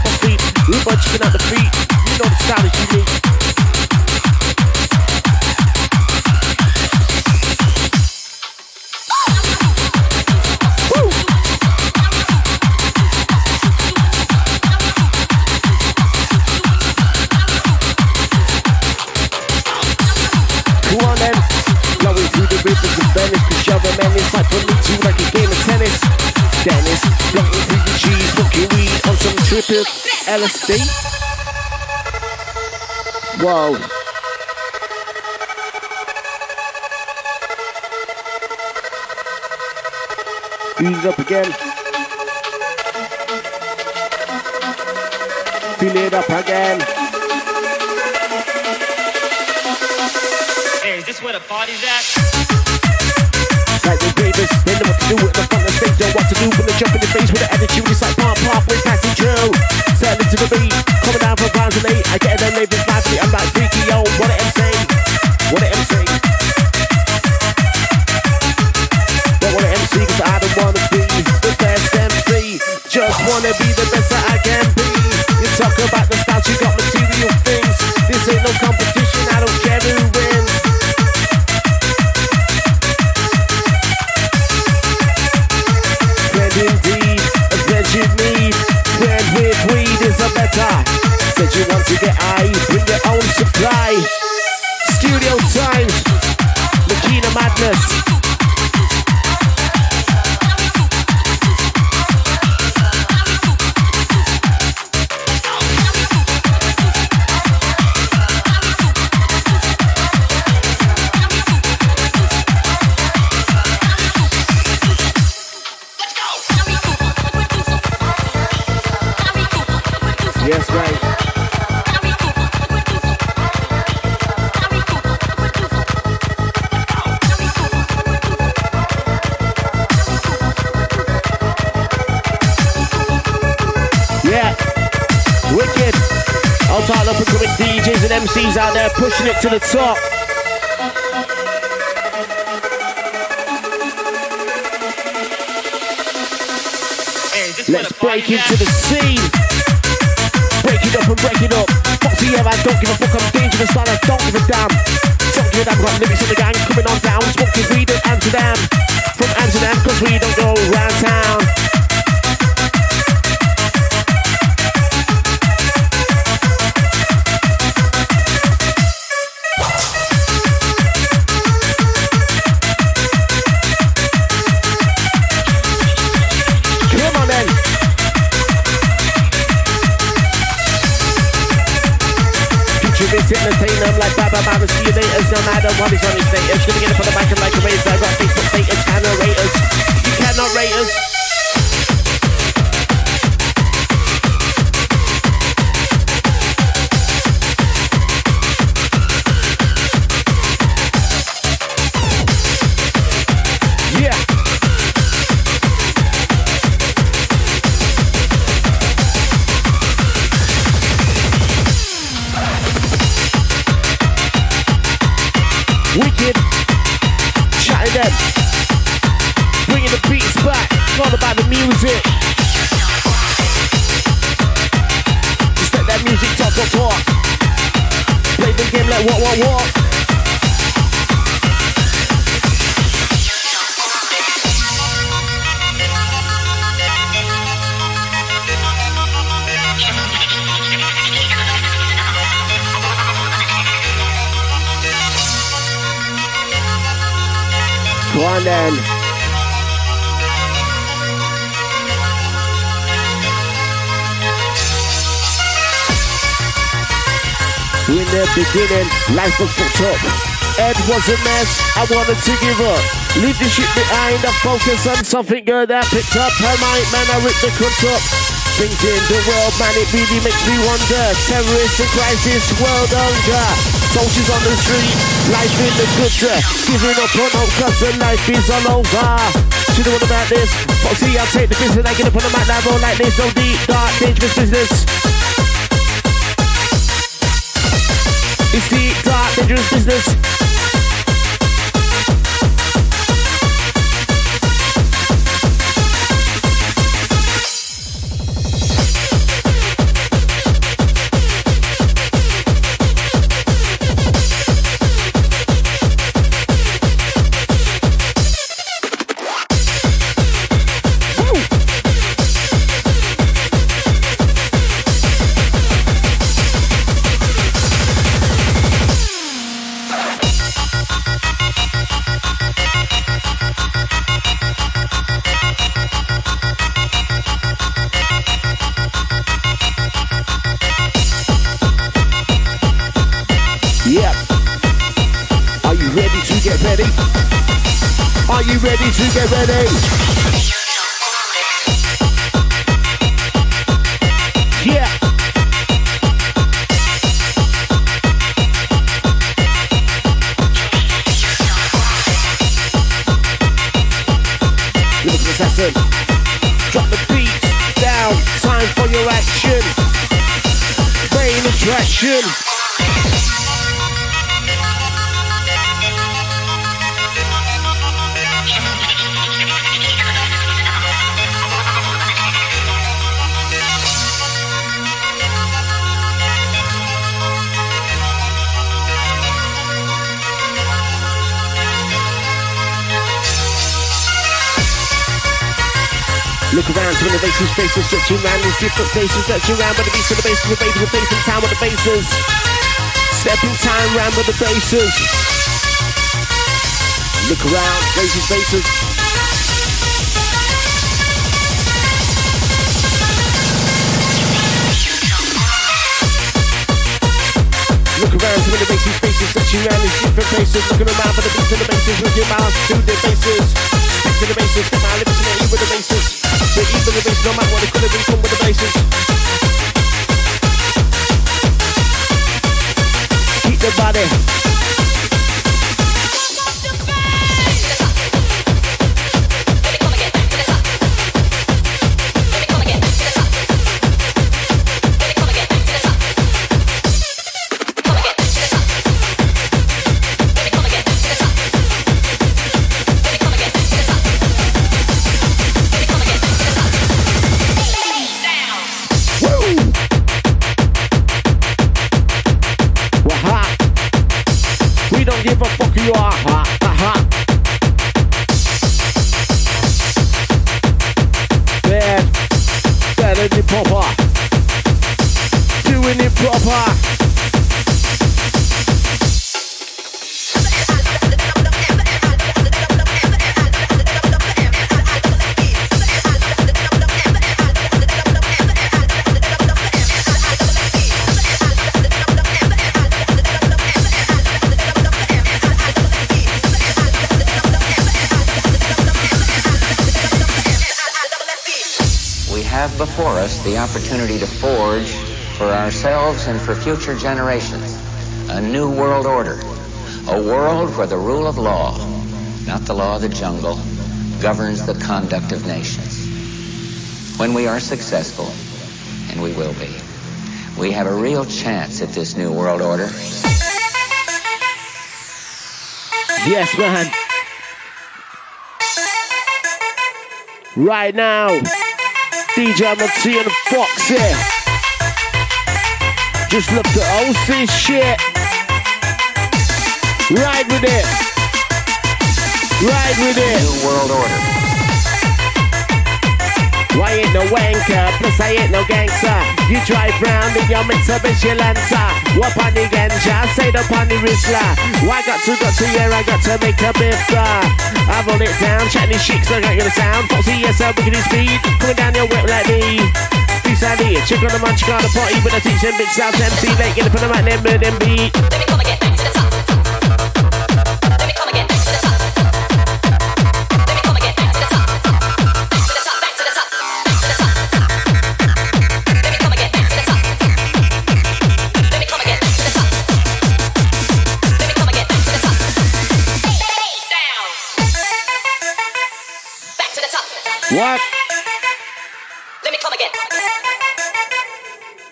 Rude 0.70 0.84
boy 0.84 0.94
chicken 1.02 1.26
at 1.26 1.32
the 1.32 1.38
feet. 1.50 1.72
You 2.06 2.18
know 2.18 2.28
the 2.30 2.38
style 2.44 2.64
is 2.64 2.92
unique. 2.92 3.39
A 23.70 23.78
menace 24.02 24.34
Like 24.34 24.46
for 24.50 24.62
me 24.66 24.74
too 24.82 24.98
like 25.06 25.14
a 25.14 25.30
game 25.30 25.50
of 25.50 25.60
tennis. 25.62 26.00
Dennis, 26.66 27.00
blunting 27.30 27.64
through 27.70 27.84
the 27.86 27.94
cheese 28.02 28.30
Smoking 28.34 28.68
weed 28.74 28.90
on 29.08 29.16
some 29.16 29.36
triple 29.46 29.84
LSD 30.26 31.10
Whoa. 33.42 33.72
Ease 40.82 41.06
up 41.06 41.18
again. 41.18 41.52
Fill 45.78 45.96
it 45.96 46.12
up 46.12 46.28
again. 46.28 46.80
Hey, 50.82 50.98
is 50.98 51.06
this 51.06 51.22
where 51.22 51.32
the 51.32 51.40
party's 51.40 51.82
at? 51.84 52.39
Like. 54.36 54.50
They 54.64 54.74
know 54.78 54.86
what 54.86 54.98
to 55.00 55.06
do 55.10 55.16
at 55.26 55.34
the 55.34 55.44
front 55.48 55.64
of 55.66 55.74
the 55.74 55.90
know 56.00 56.10
what 56.14 56.26
to 56.28 56.34
do 56.38 56.46
when 56.54 56.64
they 56.66 56.76
jump 56.78 56.94
in 56.94 57.00
the 57.00 57.10
face 57.10 57.30
with 57.30 57.42
the 57.42 57.50
attitude. 57.50 57.86
It's 57.90 58.02
like 58.02 58.16
pop 58.16 58.36
with 58.68 58.82
passing 58.84 59.14
through. 59.18 59.50
Setting 59.96 60.28
to 60.30 60.36
the 60.40 60.48
beat, 60.50 60.72
coming 61.04 61.20
down 61.20 61.36
from 61.36 61.50
pounds 61.50 61.76
and 61.76 61.86
eight. 61.90 62.04
I 62.10 62.16
get 62.18 62.38
them 62.38 62.52
neighbors 62.54 62.84
nicely. 62.86 63.18
I'm 63.20 63.30
like 63.32 63.48
freaky, 63.52 63.82
yo, 63.88 64.00
what 64.20 64.30
a 64.30 64.36
MC, 64.38 64.60
what 65.52 65.62
a 65.62 65.68
MC. 65.70 65.94
Don't 69.40 69.52
wanna 69.56 69.70
MC 69.72 69.94
cause 70.04 70.22
I 70.24 70.34
don't 70.40 70.54
wanna 70.56 70.82
be 70.92 71.04
the 71.44 71.52
best 71.58 71.90
MC. 71.94 72.60
Just 72.88 73.18
wanna 73.28 73.52
be 73.60 73.68
the 73.72 73.86
best 73.92 74.08
that 74.10 74.24
I 74.30 74.36
can 74.40 74.66
be. 74.76 74.88
You 75.42 75.48
talk 75.58 75.74
about 75.80 76.06
the 76.08 76.16
styles, 76.22 76.44
you 76.48 76.56
got 76.60 76.72
material 76.76 77.32
things. 77.44 77.76
This 78.08 78.24
ain't 78.30 78.42
no 78.44 78.52
competition, 78.62 79.22
I 79.32 79.38
don't 79.44 79.58
care 79.64 79.80
who 79.84 80.19
Madness. 97.58 98.29
MCs 138.20 138.56
out 138.56 138.74
there 138.74 138.90
pushing 138.90 139.26
it 139.26 139.40
to 139.40 139.48
the 139.48 139.60
top. 139.60 139.96
Let's 147.68 147.92
break 147.92 148.30
into 148.30 148.56
the 148.56 148.66
scene 148.66 149.40
break 150.70 150.86
it 150.86 150.94
up 150.96 151.08
and 151.08 151.18
break 151.18 151.42
it 151.42 151.52
up. 151.54 151.68
Foxy, 151.98 152.26
yeah, 152.30 152.46
I 152.46 152.54
don't 152.62 152.78
give 152.78 152.90
a 152.90 152.96
fuck, 153.00 153.14
I'm 153.18 153.26
dangerous, 153.34 153.74
man, 153.74 153.88
I 153.88 153.96
don't 154.06 154.22
give 154.22 154.36
a 154.38 154.42
damn. 154.46 154.70
Don't 155.34 155.50
give 155.50 155.60
a 155.60 155.64
damn, 155.66 155.78
got 155.82 155.94
limits 155.98 156.22
in 156.22 156.28
the 156.30 156.38
gang 156.38 156.54
coming 156.68 156.86
on 156.86 156.98
down. 157.02 157.22
Smoking 157.34 157.66
weed 157.74 157.90
in 157.90 158.00
Amsterdam. 158.06 158.56
From 159.18 159.30
Amsterdam, 159.42 159.76
cause 159.82 159.98
we 160.04 160.18
don't 160.22 160.36
go 160.38 160.54
round 160.70 160.96
town. 161.02 161.40
Entertain 183.08 183.76
them 183.80 183.96
like 183.98 184.14
Baba 184.16 184.40
Baba 184.44 184.66
See 184.68 184.84
you 184.84 184.92
later, 184.92 185.20
no 185.32 185.40
matter 185.48 185.72
what 185.80 185.92
is 185.92 186.04
on 186.04 186.14
his 186.16 186.26
status 186.28 186.66
Gonna 186.66 186.80
get 186.80 186.90
up 186.92 187.00
on 187.00 187.06
the 187.06 187.14
back 187.16 187.30
and 187.30 187.40
like 187.40 187.56
a 187.56 187.60
razor 187.64 187.96
Got 187.96 188.12
Facebook 188.20 188.46
status, 188.52 188.80
cannot 188.84 189.16
rate 189.24 189.38
us 189.40 189.54
You 190.04 190.12
cannot 190.20 190.50
rate 190.54 190.74
us 190.76 191.19
what, 229.06 229.20
what, 229.22 229.38
what. 229.38 229.79
The 258.20 258.28
beginning, 258.36 258.84
life 259.16 259.32
was 259.40 259.48
fucked 259.56 259.80
up. 259.80 259.96
Ed 260.60 260.76
was 260.92 261.04
a 261.08 261.16
mess, 261.24 261.48
I 261.72 261.88
wanted 261.88 262.20
to 262.20 262.32
give 262.36 262.60
up. 262.60 262.84
Leave 263.16 263.38
the 263.40 263.48
shit 263.48 263.70
behind, 263.72 264.20
I 264.20 264.32
focus 264.44 264.84
on 264.84 265.00
something 265.08 265.40
good 265.40 265.72
that 265.72 265.88
picked 265.88 266.12
up. 266.20 266.28
Her 266.36 266.56
mind, 266.60 266.84
man, 266.92 267.06
I 267.16 267.16
ripped 267.24 267.40
the 267.40 267.48
cunt 267.56 267.80
up. 267.88 268.02
Things 268.60 268.76
in 268.84 269.00
the 269.08 269.20
world, 269.24 269.54
man, 269.56 269.72
it 269.72 269.88
really 269.96 270.20
makes 270.20 270.42
me 270.44 270.52
wonder. 270.68 271.04
Terrorists 271.32 271.80
and 271.80 271.90
crisis, 271.96 272.44
world 272.60 272.92
hunger. 272.92 273.46
Soldiers 273.96 274.28
on 274.28 274.42
the 274.44 274.54
street, 274.68 274.96
life 275.32 275.56
in 275.56 275.72
the 275.80 275.88
gutter. 275.96 276.36
Giving 276.68 276.98
up 277.00 277.14
on 277.16 277.30
hope 277.40 277.52
cause 277.56 277.78
the 277.80 277.90
life 278.04 278.26
is 278.28 278.46
all 278.52 278.84
over. 278.84 279.16
You 279.80 279.82
know 279.88 279.96
what 279.96 280.04
about 280.04 280.28
this? 280.28 280.52
Foxy, 280.84 281.16
I'll 281.16 281.30
take 281.32 281.48
the 281.48 281.56
business, 281.56 281.88
I 281.88 281.96
get 281.96 282.04
up 282.04 282.16
on 282.20 282.20
the 282.20 282.32
mat 282.36 282.44
now, 282.52 282.60
roll 282.68 282.76
like 282.84 283.00
this. 283.00 283.16
No 283.16 283.32
deep, 283.32 283.56
dark, 283.64 283.88
dangerous 283.96 284.36
business. 284.36 285.29
It's 288.52 288.68
the 288.68 289.08
dark, 289.08 289.34
dangerous 289.36 289.72
business. 289.72 290.59
Look. 355.60 355.74
Drop 356.72 356.88
the 356.88 356.98
beat 357.10 357.28
down. 357.82 358.14
Time 358.40 358.66
for 358.76 358.88
your 358.88 359.06
action. 359.10 359.60
Brain 361.10 361.44
attraction. 361.44 362.49
Around 386.70 386.94
to 386.94 387.04
the 387.10 387.18
bases, 387.18 387.50
faces 387.58 387.84
searching 387.90 388.16
around 388.22 388.44
these 388.44 388.56
different 388.58 388.90
places, 388.92 389.26
searching 389.26 389.58
around 389.58 389.76
by 389.76 389.82
the 389.82 389.90
beats 389.90 390.10
of 390.12 390.18
the 390.18 390.22
bases, 390.22 390.50
the 390.50 390.56
babies, 390.56 390.80
the 390.80 390.86
bass 390.86 391.10
in 391.10 391.18
time 391.26 391.42
with 391.42 391.50
the 391.50 391.58
bases. 391.58 392.06
Stepping 393.10 393.54
time 393.58 393.96
round 393.96 394.14
with 394.14 394.26
the 394.26 394.38
bases. 394.38 394.94
Look 397.28 397.42
around, 397.50 397.82
faces, 397.98 398.24
faces. 398.26 398.99
Look 408.10 408.22
around 408.26 408.42
to 408.42 408.50
the 408.50 408.66
bases, 408.66 408.98
faces, 408.98 409.30
searching 409.30 409.62
around 409.70 409.82
these 409.86 410.02
different 410.02 410.28
places, 410.34 410.66
looking 410.66 410.90
around 410.90 411.14
for 411.14 411.22
the 411.22 411.30
beats 411.30 411.52
and 411.54 411.60
the 411.62 411.68
bases, 411.70 411.96
with 412.02 412.16
your 412.18 412.26
mouth 412.26 412.50
to 412.66 412.74
the 412.74 412.96
bases. 413.06 413.54
Beats 414.02 414.18
and 414.18 414.30
the 414.30 414.34
bases, 414.34 414.66
get 414.66 414.82
my 414.82 414.98
lips 414.98 415.14
and 415.14 415.26
the 415.30 415.46
with 415.46 415.60
the 415.62 415.70
bases. 415.70 416.04
But 416.26 416.66
even 416.74 416.90
the 416.90 417.02
bass, 417.06 417.22
no 417.22 417.30
matter 417.38 417.52
what 417.54 417.62
it 417.62 417.70
could 417.70 417.86
have 417.86 417.92
been, 417.94 418.02
come 418.10 418.18
with 418.18 418.34
the 418.34 418.40
bases. 418.42 418.74
Keep 423.46 423.58
the 423.62 423.70
body. 423.78 424.79
Opportunity 493.60 494.18
to 494.18 494.26
forge 494.26 494.90
for 495.36 495.44
ourselves 495.44 496.26
and 496.28 496.40
for 496.40 496.54
future 496.54 496.96
generations 496.96 497.76
a 498.30 498.40
new 498.40 498.70
world 498.70 499.04
order. 499.04 499.38
A 500.08 500.22
world 500.22 500.74
where 500.78 500.86
the 500.86 500.96
rule 500.96 501.26
of 501.26 501.36
law, 501.36 501.76
not 502.46 502.62
the 502.62 502.72
law 502.72 502.96
of 502.96 503.02
the 503.02 503.10
jungle, 503.10 503.60
governs 504.22 504.64
the 504.64 504.72
conduct 504.74 505.32
of 505.32 505.46
nations. 505.46 506.08
When 507.18 507.34
we 507.34 507.46
are 507.46 507.60
successful, 507.60 508.32
and 509.10 509.22
we 509.22 509.34
will 509.34 509.52
be, 509.54 509.68
we 510.58 510.72
have 510.72 510.86
a 510.86 510.94
real 510.94 511.26
chance 511.26 511.82
at 511.82 511.90
this 511.90 512.16
new 512.16 512.32
world 512.32 512.62
order. 512.62 512.88
Yes, 516.26 516.56
man. 516.56 516.90
Right 520.56 520.94
now, 520.94 521.40
DJ 522.36 522.78
Monty 522.78 523.18
and 523.18 523.32
Foxy. 523.50 523.96
Just 526.30 526.52
look 526.52 526.66
at 526.66 526.86
all 526.94 527.12
this 527.26 527.50
shit. 527.50 527.98
Ride 530.10 530.46
with 530.48 530.64
it. 530.64 530.86
Ride 532.62 532.96
with 533.02 533.18
it. 533.18 533.42
New 533.42 533.66
world 533.66 533.90
order. 533.90 534.40
Why 536.78 537.02
ain't 537.02 537.12
no 537.12 537.26
wanker? 537.26 537.90
Plus 537.98 538.20
I 538.20 538.38
ain't 538.38 538.52
no 538.52 538.64
gangster. 538.64 539.20
You 539.50 539.58
drive 539.66 540.00
round 540.00 540.36
in 540.36 540.48
your 540.48 540.62
Mitsubishi 540.64 541.36
Lancer. 541.36 541.88
What 542.18 542.36
on 542.38 542.54
the 542.54 542.64
ganja? 542.70 543.26
Say 543.34 543.50
the 543.50 543.60
on 543.74 543.88
the 543.88 543.96
Rizla. 543.96 544.86
Why 544.86 545.02
got 545.02 545.20
to, 545.24 545.36
got 545.40 545.54
to, 545.58 545.64
yeah, 545.74 545.90
I 545.90 546.02
got 546.04 546.22
to 546.22 546.38
make 546.46 546.62
a 546.62 546.72
biffa. 546.78 547.69
I 547.90 548.06
roll 548.06 548.22
it 548.22 548.30
down, 548.38 548.62
chatting 548.70 548.94
these 548.94 549.02
chicks 549.02 549.30
like 549.30 549.44
I 549.44 549.58
got 549.58 549.66
a 549.66 549.74
sound. 549.74 550.08
Foxy, 550.08 550.38
yes, 550.38 550.62
I'm 550.62 550.74
big 550.78 550.94
speed. 551.10 551.34
Coming 551.58 551.76
down 551.76 551.94
your 551.94 552.06
whip 552.06 552.24
like 552.30 552.46
me. 552.46 552.78
Freestyle 553.42 553.76
here, 553.82 554.00
chick 554.06 554.22
on 554.22 554.30
the 554.30 554.38
munch, 554.38 554.62
got 554.66 554.84
a 554.84 554.88
party 554.94 555.18
with 555.26 555.34
a 555.34 555.40
teach 555.42 555.60
them 555.60 555.74
big 555.76 555.90
South 555.90 556.14
MC. 556.14 556.54
Like, 556.54 556.74
get 556.78 556.86
up 556.86 556.94
on 556.94 557.10
the 557.10 557.42
mic, 557.42 557.60
then 557.60 557.74
beat. 557.82 558.49
What? 580.70 580.80
Let 582.44 582.52
me 582.52 582.58
come 582.62 582.72
again. 582.72 582.90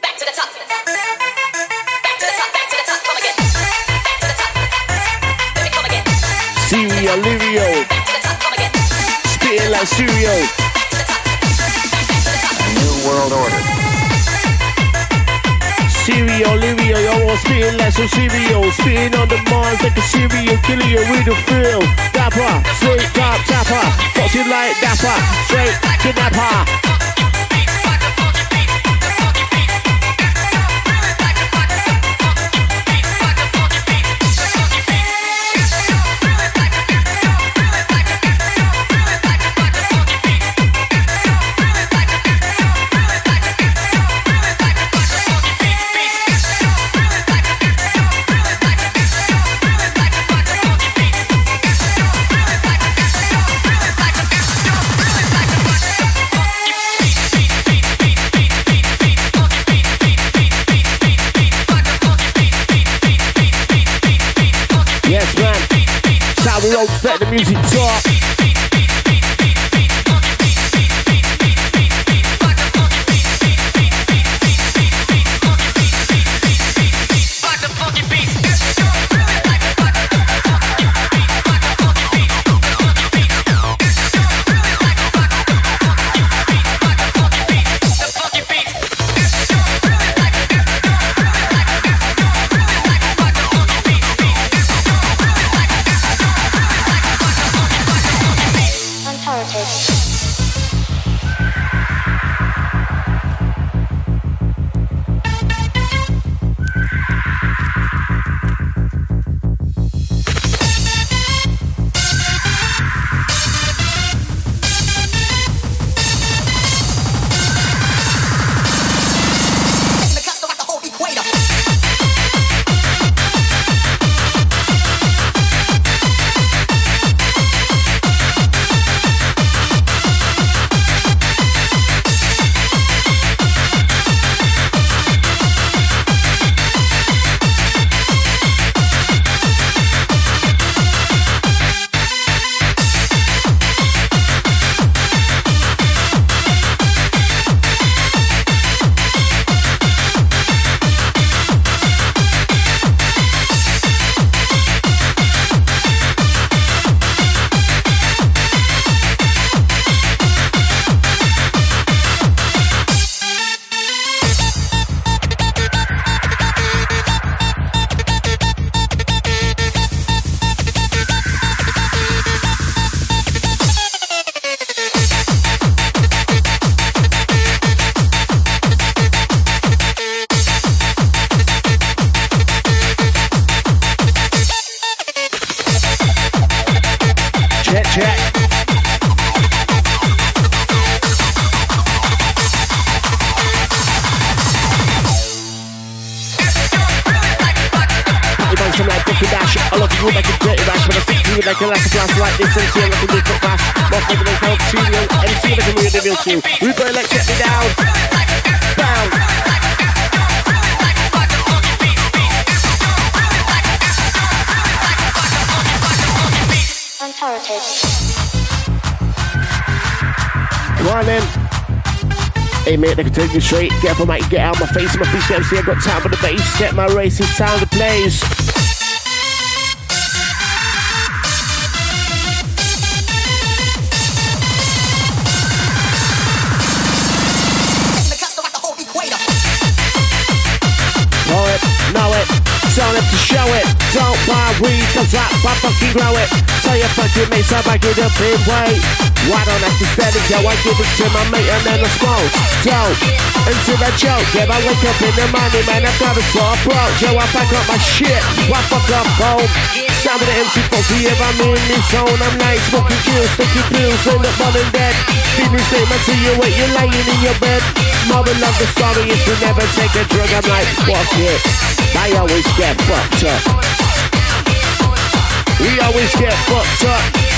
Back 0.03 0.19
to 0.19 0.25
the 0.27 0.35
top. 0.35 0.51
Back 0.51 0.75
to 2.19 2.27
the 2.27 2.35
top, 2.35 2.51
back 2.51 2.67
to 2.67 2.77
the 2.79 2.87
top, 2.91 2.99
come 3.07 3.19
again. 3.23 3.37
Back 4.03 4.19
to 4.19 4.27
the 4.27 4.35
top. 4.43 4.59
Let 5.55 5.63
me 5.63 5.71
come 5.71 5.87
again. 5.87 6.03
Cereal, 6.67 7.19
Lirio. 7.23 7.87
Back 7.87 8.03
to 8.07 8.13
the 8.13 8.23
top, 8.27 8.41
come 8.43 8.55
again. 8.59 8.73
Spitting 9.31 9.71
like 9.71 9.87
cereal. 9.87 10.43
Back 10.75 10.91
to 10.91 10.97
the 10.99 11.07
top. 11.07 11.23
Back, 11.23 11.71
back 11.95 12.23
to 12.27 12.31
the 12.35 12.43
top. 12.43 12.59
A 12.59 12.67
new 12.75 12.95
world 13.07 13.33
order. 13.39 13.98
Cereal, 16.09 16.57
Lirio, 16.57 16.97
yo, 17.05 17.29
I'm 17.29 17.37
spitting 17.37 17.77
like 17.77 17.93
some 17.93 18.09
cereal. 18.09 18.65
Spitting 18.73 19.15
on 19.21 19.29
the 19.29 19.37
minds 19.51 19.83
like 19.83 19.95
a 19.95 20.01
serial 20.01 20.57
killer, 20.65 20.87
you 20.87 21.05
with 21.13 21.27
the 21.27 21.37
feel. 21.45 21.81
Dapper, 22.17 22.65
straight 22.81 23.05
top 23.13 23.39
tapper. 23.45 23.85
Foxy 24.17 24.43
like 24.49 24.81
dapper, 24.81 25.21
straight 25.45 25.77
kidnapper. 26.01 26.98
The 66.71 66.77
roads, 66.77 67.05
let 67.05 67.21
the 67.21 67.27
music 67.27 67.57
talk. 67.71 68.18
You 199.99 200.07
like 200.15 200.31
a 200.31 200.39
dirty 200.39 200.63
rash, 200.63 200.87
but 200.87 200.95
I 200.95 201.01
stick 201.01 201.19
to 201.27 201.31
you 201.35 201.43
like 201.43 201.61
a 201.61 201.67
last 201.67 201.91
glass 201.91 202.19
like 202.21 202.37
this 202.39 202.55
and 202.55 202.71
see 202.71 202.87
like 202.87 203.03
a 203.03 203.07
big 203.11 203.27
foot. 203.27 203.59
More 203.91 204.01
flavor 204.07 204.23
than 204.23 204.39
cold 204.39 204.63
studio. 204.71 205.01
MC 205.27 205.59
like 205.59 205.67
a 205.67 206.03
real 206.07 206.15
tune. 206.23 206.41
Rubo 206.63 206.87
like 206.95 207.11
get 207.11 207.27
me 207.27 207.35
down. 207.43 207.67
Down. 208.79 209.11
Come 220.79 220.87
on 220.95 221.07
then. 221.07 221.23
Hey 222.63 222.77
mate, 222.77 222.95
they 222.95 223.03
can 223.03 223.13
take 223.13 223.33
you 223.33 223.41
straight. 223.41 223.73
Get 223.83 223.97
up 223.97 224.01
on 224.01 224.07
mic, 224.07 224.29
get 224.31 224.47
out 224.47 224.61
my 224.61 224.67
face. 224.67 224.97
My 224.97 225.07
face 225.11 225.29
MC, 225.29 225.59
I 225.59 225.63
got 225.63 225.83
time 225.83 226.03
for 226.03 226.09
the 226.09 226.19
bass. 226.23 226.45
Set 226.55 226.77
my 226.77 226.87
racing 226.87 227.27
sound 227.27 227.61
to 227.61 227.67
plays. 227.67 228.38
To 243.05 243.19
show 243.21 243.47
it. 243.55 243.67
Don't 243.95 244.19
buy 244.27 244.51
weed, 244.59 244.87
cause 244.91 245.15
I, 245.15 245.23
I 245.23 245.53
fucking 245.63 245.93
grow 245.95 246.15
it. 246.19 246.29
Tell 246.65 246.75
your 246.75 246.91
fucking 246.99 247.29
mates 247.31 247.53
I 247.53 247.63
back 247.63 247.85
it 247.85 247.99
up 247.99 248.15
in 248.19 248.39
weight. 248.49 248.83
Why 249.31 249.45
don't 249.45 249.61
I 249.61 249.71
just 249.77 249.95
to 249.95 250.09
it, 250.09 250.25
yo? 250.31 250.39
I 250.43 250.55
give 250.65 250.79
it 250.79 250.91
to 250.99 251.07
my 251.13 251.23
mate 251.31 251.47
and 251.47 251.63
then 251.63 251.81
I 251.85 251.91
smoke. 252.01 252.33
Dope, 252.65 252.99
until 253.45 253.79
I 253.83 253.91
choke. 253.95 254.29
Yeah, 254.35 254.51
I 254.51 254.59
wake 254.65 254.85
up 254.89 254.99
in 255.05 255.15
the 255.15 255.27
morning, 255.31 255.65
man, 255.69 255.85
I've 255.85 255.99
got 256.01 256.17
a 256.17 256.25
sore 256.33 256.57
broke. 256.65 256.97
Yo, 256.99 257.13
I 257.15 257.27
back 257.31 257.51
up 257.53 257.67
my 257.69 257.79
shit. 257.79 258.23
Why 258.51 258.59
fuck 258.67 258.89
up 258.91 259.07
home? 259.21 259.51
Sound 260.03 260.23
of 260.23 260.27
the 260.27 260.35
MC 260.35 260.63
Foxy, 260.71 261.11
if 261.11 261.19
I'm 261.19 261.39
in 261.45 261.59
this 261.69 261.85
zone, 261.91 262.21
I'm 262.23 262.37
like 262.39 262.63
smoking 262.71 263.03
kills, 263.05 263.31
sticky 263.35 263.63
pills, 263.75 264.03
on 264.07 264.23
and 264.25 264.71
dead. 264.73 264.95
Feeling 265.37 265.67
statement 265.71 266.03
to 266.07 266.15
you 266.15 266.33
when 266.39 266.51
you're 266.55 266.73
laying 266.79 267.07
in 267.07 267.19
your 267.23 267.37
bed. 267.43 267.88
Mother 268.09 268.33
love 268.41 268.57
the 268.59 268.67
story 268.73 269.05
if 269.11 269.21
you 269.27 269.37
never 269.45 269.61
take 269.77 269.95
a 269.95 270.05
drug. 270.09 270.31
I'm 270.33 270.49
like, 270.49 270.67
fuck 270.89 271.13
it. 271.19 271.41
I 271.95 272.17
always 272.17 272.47
get 272.57 272.81
fucked 272.89 273.25
up. 273.25 273.43
We 275.61 275.79
always 275.81 276.13
get 276.17 276.33
fucked 276.49 276.85
up. 276.85 277.29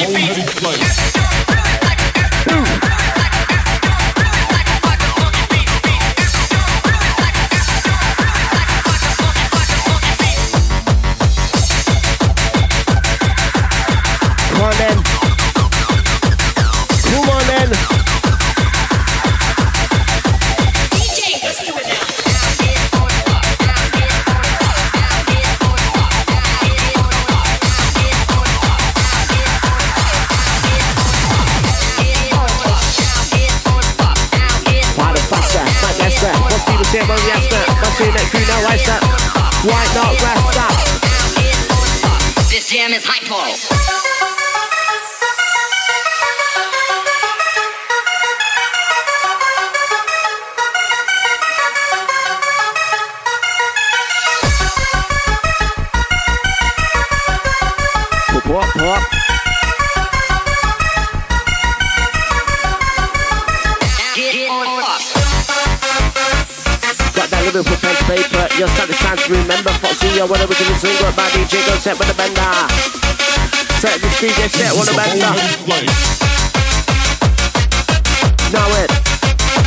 Come 0.00 0.49
Little 67.40 67.64
for 67.64 67.80
pen 67.80 67.96
to 67.96 68.04
paper. 68.04 68.44
You'll 68.60 68.68
start 68.76 68.88
the 68.92 68.94
chance 69.00 69.24
to 69.24 69.32
remember 69.32 69.72
Foxy, 69.80 70.08
yo, 70.12 70.26
what 70.26 70.44
original 70.44 70.76
single 70.76 71.10
by 71.16 71.24
DJ 71.32 71.56
Go 71.64 71.74
set 71.80 71.98
with 71.98 72.06
the 72.06 72.14
bender. 72.14 72.52
set, 73.80 73.96
this 73.96 74.20
DJ 74.20 74.46
set, 74.52 74.76
one 74.76 74.84
of 74.84 74.94
them. 74.94 75.18
Know 78.52 78.70
it. 78.76 78.90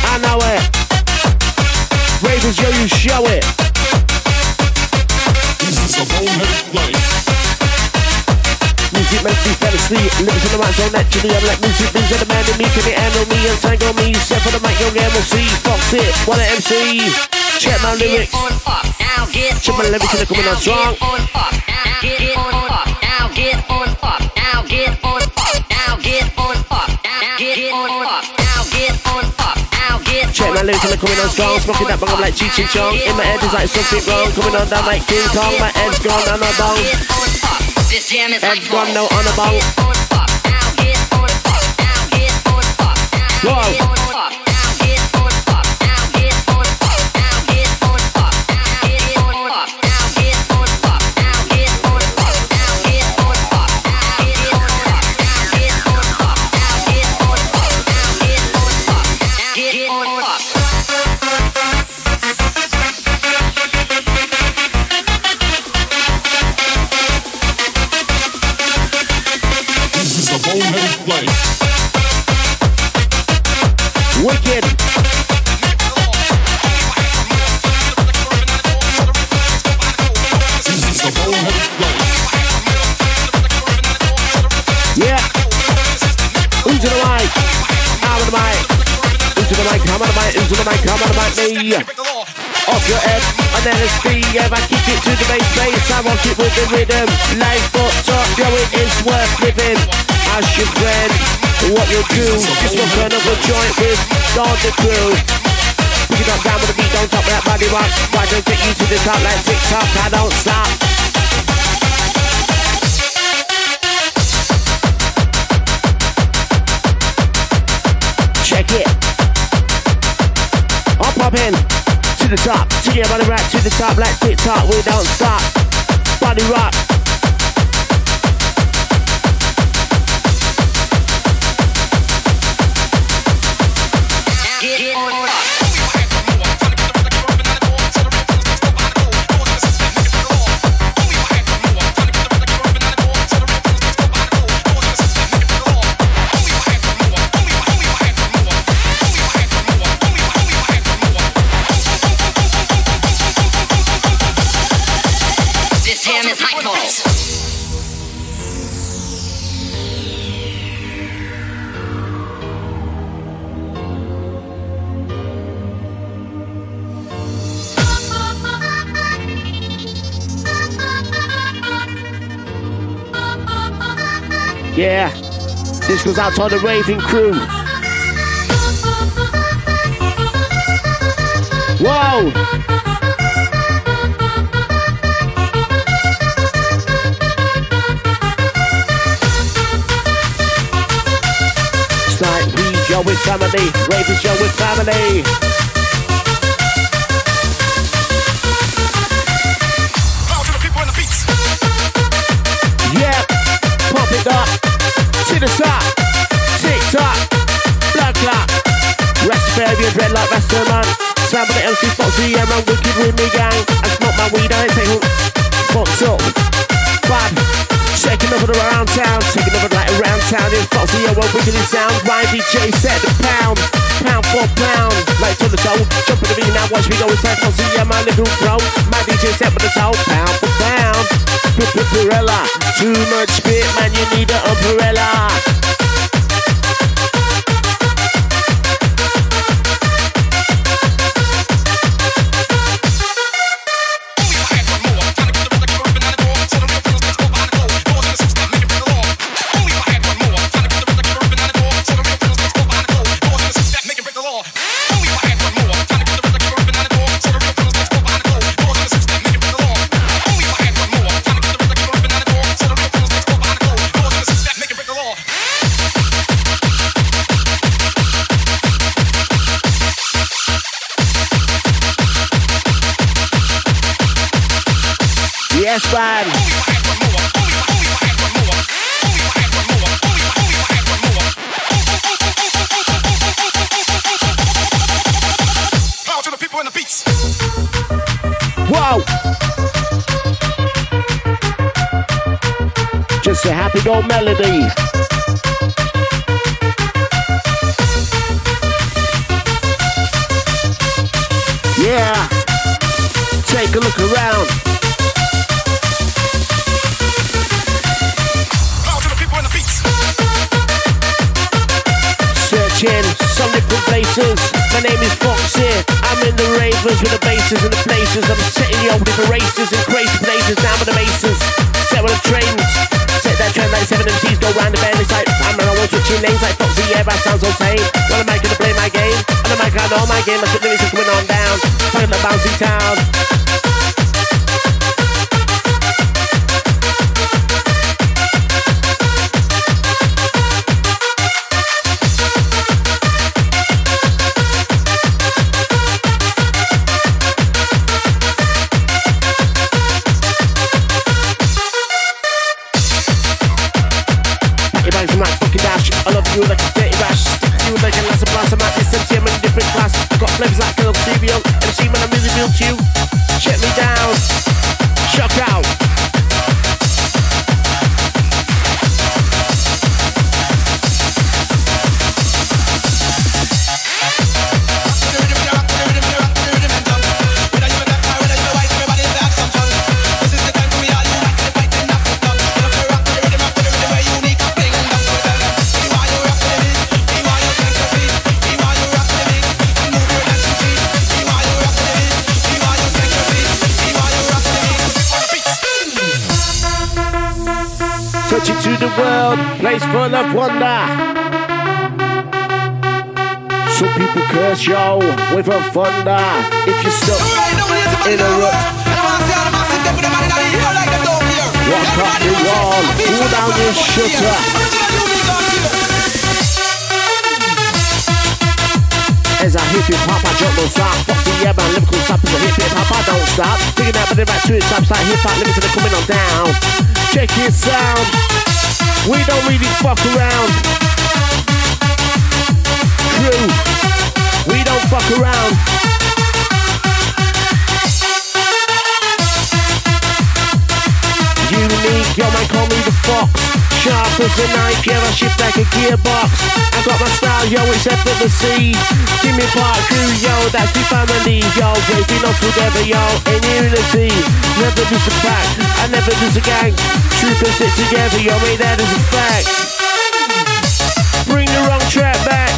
I 0.06 0.14
know 0.22 0.38
it. 0.54 0.62
Ravers, 2.22 2.56
yo, 2.62 2.70
you 2.78 2.86
show 2.86 3.26
it. 3.26 3.42
This 5.60 5.76
is 5.76 5.98
a 5.98 6.04
boneheaded 6.14 6.64
play. 6.70 6.94
Music 8.94 9.20
makes 9.26 9.42
me 9.44 9.52
fell 9.58 9.74
asleep. 9.74 10.10
Lyrics 10.22 10.46
on 10.46 10.52
the 10.54 10.60
mic 10.62 10.74
so 10.78 10.86
naturally. 10.94 11.34
I'm 11.34 11.44
like 11.44 11.60
music 11.60 11.90
brings 11.90 12.12
out 12.14 12.20
the 12.22 12.28
man 12.30 12.46
in 12.48 12.56
me. 12.56 12.70
Can 12.70 12.86
it 12.86 12.96
handle 12.96 13.26
me? 13.26 13.38
Untangle 13.50 13.92
me. 13.98 14.14
Set 14.14 14.40
for 14.40 14.54
the 14.54 14.62
mic, 14.62 14.78
young 14.78 14.94
MLC. 14.94 15.42
Fox 15.66 15.92
it. 15.92 16.14
One 16.24 16.38
of 16.38 16.46
MC. 16.54 17.43
Check 17.58 17.80
my 17.82 17.94
lyrics. 17.94 18.32
Check 19.62 19.76
my 19.78 19.84
lyrics 19.84 20.10
and 20.10 20.18
they're 20.18 20.26
coming 20.26 20.46
out 20.46 20.58
strong. 20.58 20.96
Check 30.34 30.52
my 30.52 30.62
lyrics 30.62 30.82
and 30.82 30.90
they're 30.90 30.98
coming 30.98 31.18
on 31.20 31.28
strong. 31.30 31.60
Smoking 31.60 31.86
that 31.86 32.00
bong, 32.00 32.10
I'm 32.10 32.20
like 32.20 32.34
Cheech 32.34 32.58
and 32.58 32.68
Chong. 32.70 32.94
In 32.94 33.16
my 33.16 33.24
head 33.24 33.42
is 33.42 33.52
like 33.52 33.68
something 33.68 34.02
wrong. 34.10 34.32
Coming 34.34 34.56
on 34.58 34.68
down 34.68 34.84
like 34.86 35.06
King 35.06 35.26
Kong. 35.30 35.54
My 35.62 35.70
head's 35.78 35.98
gone 36.02 36.26
on 36.28 36.42
a 36.42 36.50
bong. 36.58 36.78
This 37.88 38.10
jam 38.10 38.32
is 38.32 38.42
Head's 38.42 38.68
gone 38.68 38.92
now 38.92 39.06
on 39.06 39.26
a 39.26 39.32
bong. 39.36 39.54
Whoa. 43.46 44.03
Boneheaded 70.44 70.92
play. 71.08 71.24
Wicked. 74.24 74.64
This 80.64 80.84
is 80.84 81.00
a 81.00 81.10
boneheaded 81.16 81.68
play. 81.80 81.96
Yeah. 85.00 85.20
Who's 86.64 86.84
in 86.84 86.92
the 86.92 87.00
mic? 87.08 87.30
I'm 88.04 88.20
on 88.20 88.28
the 88.28 88.36
mic. 88.36 88.60
Who's 89.32 89.48
in 89.48 89.56
the 89.56 89.64
mic? 89.64 89.80
I'm 89.88 89.96
on 89.96 90.04
the 90.04 90.16
mic. 90.20 90.32
Who's 90.36 90.52
in 90.52 90.58
the 90.60 90.66
mic? 90.68 90.80
I'm 90.84 91.00
on 91.00 91.08
the 91.08 91.16
mic. 91.24 91.32
Me. 91.40 91.72
Off 92.68 92.84
your 92.88 93.00
head. 93.00 93.22
And 93.56 93.64
then 93.64 93.76
it's 93.80 93.96
free. 94.04 94.20
Yeah, 94.36 94.52
I 94.52 94.60
kick 94.68 94.84
it 94.92 95.00
to 95.08 95.12
the 95.16 95.24
bass 95.24 95.48
bass. 95.56 95.90
I 95.90 96.02
rock 96.04 96.20
it 96.20 96.36
with 96.36 96.52
the 96.52 96.64
rhythm. 96.68 97.08
Life 97.40 97.76
up 97.80 97.92
top. 98.04 98.28
Yo, 98.36 98.44
it 98.60 98.72
is 98.76 98.92
worth 99.08 99.40
living. 99.40 100.03
Ask 100.34 100.58
your 100.58 100.66
friend 100.82 101.12
what 101.78 101.86
you 101.94 102.02
do. 102.10 102.26
Just 102.26 102.74
smoke 102.74 102.90
another 103.06 103.38
joint 103.46 103.74
with 103.78 104.02
all 104.34 104.56
the 104.66 104.74
crew. 104.82 105.14
Pick 106.10 106.26
it 106.26 106.28
up 106.28 106.42
down 106.42 106.58
with 106.58 106.74
the 106.74 106.74
beat, 106.74 106.90
don't 106.90 107.06
top 107.06 107.22
that 107.30 107.44
body 107.46 107.70
rock. 107.70 107.86
Why 108.10 108.26
don't 108.26 108.42
take 108.42 108.58
you 108.66 108.74
to 108.74 108.84
the 108.90 108.98
top 109.06 109.22
like 109.22 109.38
TikTok? 109.46 109.86
I 109.94 110.10
don't 110.10 110.34
stop. 110.34 110.66
Check 118.42 118.66
it. 118.74 118.90
I'm 120.98 121.14
popping 121.14 121.54
to 121.54 122.26
the 122.26 122.40
top, 122.42 122.66
to 122.82 122.90
your 122.90 123.06
body 123.06 123.30
rock, 123.30 123.46
to 123.54 123.62
the 123.62 123.70
top 123.70 123.96
like 123.98 124.18
TikTok. 124.18 124.66
We 124.66 124.82
don't 124.82 125.06
stop. 125.14 125.38
Body 126.18 126.42
rock. 126.50 126.93
This 156.04 156.12
jam 156.12 156.26
is 156.26 156.38
noise. 156.62 157.00
Yeah. 174.76 175.08
This 175.86 176.02
goes 176.02 176.18
out 176.18 176.34
to 176.34 176.48
the 176.50 176.58
raving 176.62 177.00
crew. 177.00 177.32
Whoa! 181.80 182.93
With 193.04 193.18
family, 193.20 193.68
raving 193.92 194.16
show 194.16 194.32
with 194.40 194.52
family. 194.56 195.22
Power 200.28 200.44
to 200.44 200.52
the 200.52 200.60
people 200.60 200.80
and 200.80 200.88
the 200.88 200.96
beats. 200.96 201.20
Yeah, 202.96 203.20
pump 203.92 204.10
it 204.12 204.26
up 204.28 204.48
to 205.28 205.36
the 205.40 205.50
top, 205.60 205.84
tick 206.64 206.80
tock, 206.92 207.18
blood 207.92 208.14
clot. 208.16 208.48
Rastafarian 209.28 209.92
dreadlock, 209.92 210.28
Rastaman. 210.32 210.86
Sound 211.28 211.48
of 211.48 211.56
the 211.56 211.64
MC 211.64 211.86
Foxy, 211.96 212.32
yeah, 212.32 212.44
man, 212.48 212.64
wicked 212.66 212.96
with 212.96 213.16
me 213.18 213.28
gang. 213.36 213.64
I 213.84 213.88
smoke 213.96 214.16
my 214.16 214.28
weed, 214.32 214.52
I 214.52 214.64
ain't 214.64 214.72
say 214.72 214.86
who 214.88 214.98
fucked 215.72 216.02
up. 216.08 216.20
Bad, 217.08 217.73
taking 218.04 218.30
over 218.36 218.46
the 218.46 218.56
around 218.56 218.88
town, 218.92 219.18
taking 219.32 219.56
over 219.56 219.72
like 219.72 219.88
around 219.98 220.20
town. 220.28 220.48
It's 220.52 220.68
Foxy, 220.70 221.00
yeah, 221.02 221.16
well, 221.16 221.28
wicked 221.32 221.56
it 221.56 221.68
sound. 221.68 221.92
Ryan 222.04 222.28
DJ 222.30 222.70
set 222.78 223.00
the 223.00 223.12
pound, 223.24 223.56
pound 224.04 224.24
for 224.28 224.46
pound. 224.60 224.94
Like 225.18 225.40
to 225.40 225.48
the 225.48 225.58
soul, 225.64 225.80
jump 226.06 226.20
in 226.22 226.28
the 226.28 226.36
beat 226.36 226.52
now, 226.52 226.68
watch 226.70 226.86
me 226.86 226.96
go 227.00 227.08
inside 227.08 227.40
Foxy, 227.40 227.64
yeah, 227.74 227.88
my 227.88 228.00
little 228.04 228.28
bro. 228.38 228.60
My 228.92 229.00
DJ 229.08 229.32
set 229.34 229.50
for 229.50 229.60
the 229.64 229.72
soul, 229.72 229.96
pound 230.06 230.34
for 230.38 230.52
pound. 230.60 231.04
Umbrella, 231.94 232.46
too 232.78 232.92
much 233.10 233.30
spit, 233.30 233.64
man, 233.78 233.92
you 233.94 234.04
need 234.16 234.30
an 234.30 234.42
umbrella. 234.44 235.83
That 323.44 323.52
trend 323.52 323.72
like 323.72 323.84
seven 323.84 324.08
MCs 324.08 324.40
go 324.40 324.48
round 324.56 324.72
the 324.72 324.80
bend. 324.80 324.96
It's 324.96 325.12
like 325.12 325.28
I'm 325.44 325.60
on 325.60 325.76
one 325.76 325.88
switching 325.92 326.22
names 326.24 326.40
like 326.40 326.56
Foxy. 326.56 326.84
Yeah, 326.88 327.04
that 327.04 327.20
sounds 327.20 327.44
insane. 327.44 327.84
When 328.08 328.24
I'm 328.24 328.40
gonna 328.40 328.56
play 328.56 328.72
my 328.72 328.88
game. 328.88 329.20
On 329.44 329.48
the 329.52 329.58
mic, 329.60 329.76
I 329.76 329.84
know 329.92 330.00
my 330.08 330.20
game. 330.24 330.40
I 330.40 330.48
put 330.48 330.64
lyrics 330.64 330.88
coming 330.88 331.08
on 331.12 331.24
down. 331.28 331.54
Playing 331.92 332.12
the 332.12 332.20
bouncy 332.24 332.52
town. 332.56 333.53
Full. 400.34 400.82
Some 403.70 403.92
people 403.94 404.22
curse 404.34 404.66
yo 404.66 404.98
with 405.30 405.46
a 405.46 405.62
thunder. 405.70 406.26
If 406.66 406.82
you're 406.82 406.90
stuck 406.90 407.22
in 408.10 408.18
a 408.18 408.30
rut, 408.42 408.58
walk 411.70 411.98
up 412.02 412.14
the 412.18 412.34
wall, 412.42 412.82
pull 412.98 413.26
down 413.30 413.50
your 413.62 413.74
shutter. 413.78 414.38
As 419.38 419.54
I 419.54 419.62
hip 419.70 419.86
hop, 420.08 420.24
I 420.24 420.34
jump 420.34 420.56
no 420.56 420.66
stop. 420.66 420.94
Foxy, 421.06 421.30
yeah, 421.44 421.52
man, 421.52 421.68
lyrical 421.74 421.98
stop 422.10 422.24
is 422.24 422.34
a 422.34 422.38
hip 422.42 422.74
hop, 422.74 422.90
I 422.90 423.02
don't 423.06 423.28
stop. 423.28 423.58
Thinking 423.76 423.96
out, 424.00 424.08
but 424.08 424.16
they're 424.16 424.26
back 424.26 424.42
to 424.42 424.56
it, 424.56 424.62
stops 424.64 424.90
like 424.90 425.06
hip 425.06 425.20
hop, 425.22 425.38
limits 425.38 425.58
are 425.58 425.74
coming 425.78 425.94
on 425.94 426.04
down. 426.10 426.50
Check 427.12 427.30
your 427.38 427.52
sound. 427.52 428.53
We 429.06 429.22
don't 429.24 429.44
really 429.46 429.68
fuck 429.84 430.00
around. 430.16 430.50
True. 433.20 433.46
We 434.50 434.64
don't 434.64 434.80
fuck 434.88 435.04
around. 435.20 435.52
Unique, 441.50 442.16
yo 442.16 442.24
man, 442.30 442.48
call 442.48 442.66
me 442.66 442.80
the 442.80 442.92
fox. 443.04 443.73
Sharp 443.84 444.16
as 444.16 444.32
a 444.40 444.48
knife, 444.56 444.80
yeah, 444.88 444.96
I 444.96 445.12
shift 445.12 445.36
like 445.44 445.60
a 445.60 445.64
gearbox. 445.68 446.32
I 446.72 446.80
got 446.88 446.96
my 446.96 447.04
style, 447.20 447.44
yo, 447.52 447.60
it's 447.68 447.84
effortlessly. 447.84 448.72
Give 449.20 449.36
me 449.36 449.44
part 449.52 449.76
crew, 449.92 450.08
yo, 450.24 450.32
that's 450.48 450.72
the 450.72 450.80
family, 450.88 451.44
yo. 451.52 451.68
Breaking 451.92 452.24
off 452.24 452.40
together, 452.40 452.80
yo, 452.80 453.04
in 453.28 453.44
unity. 453.44 454.08
Never 454.56 454.88
lose 454.88 455.04
a 455.04 455.12
pack, 455.20 455.44
I 455.84 455.92
never 455.92 456.16
lose 456.16 456.32
a 456.32 456.40
gang. 456.40 456.72
And 456.72 457.36
sit 457.36 457.76
together, 457.76 458.24
yo, 458.24 458.32
made 458.40 458.56
that 458.64 458.80
as 458.80 458.88
a 458.88 459.00
fact. 459.12 459.52
Bring 461.28 461.44
the 461.52 461.60
wrong 461.68 461.84
track 461.92 462.16
back. 462.24 462.56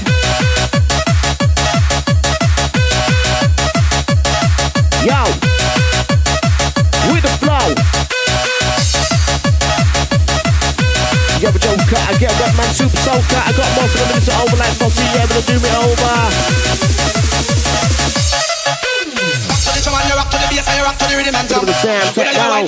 Yo, 5.03 5.45
get 12.18 12.32
rap 12.40 12.56
man, 12.56 12.72
super 12.72 12.96
soaker. 12.96 13.40
I 13.44 13.52
got 13.52 13.68
most 13.76 13.94
of 13.94 14.00
the 14.00 14.06
minutes 14.08 14.28
over 14.28 14.56
like 14.56 14.72
Foxy, 14.78 15.04
yeah, 15.14 15.26
but 15.26 15.44
do 15.46 15.54
me 15.60 15.70
over. 15.76 17.15
Look 20.66 21.62
at 21.62 21.70
the 21.70 21.76
sound, 21.78 22.10
check 22.14 22.34
now. 22.34 22.58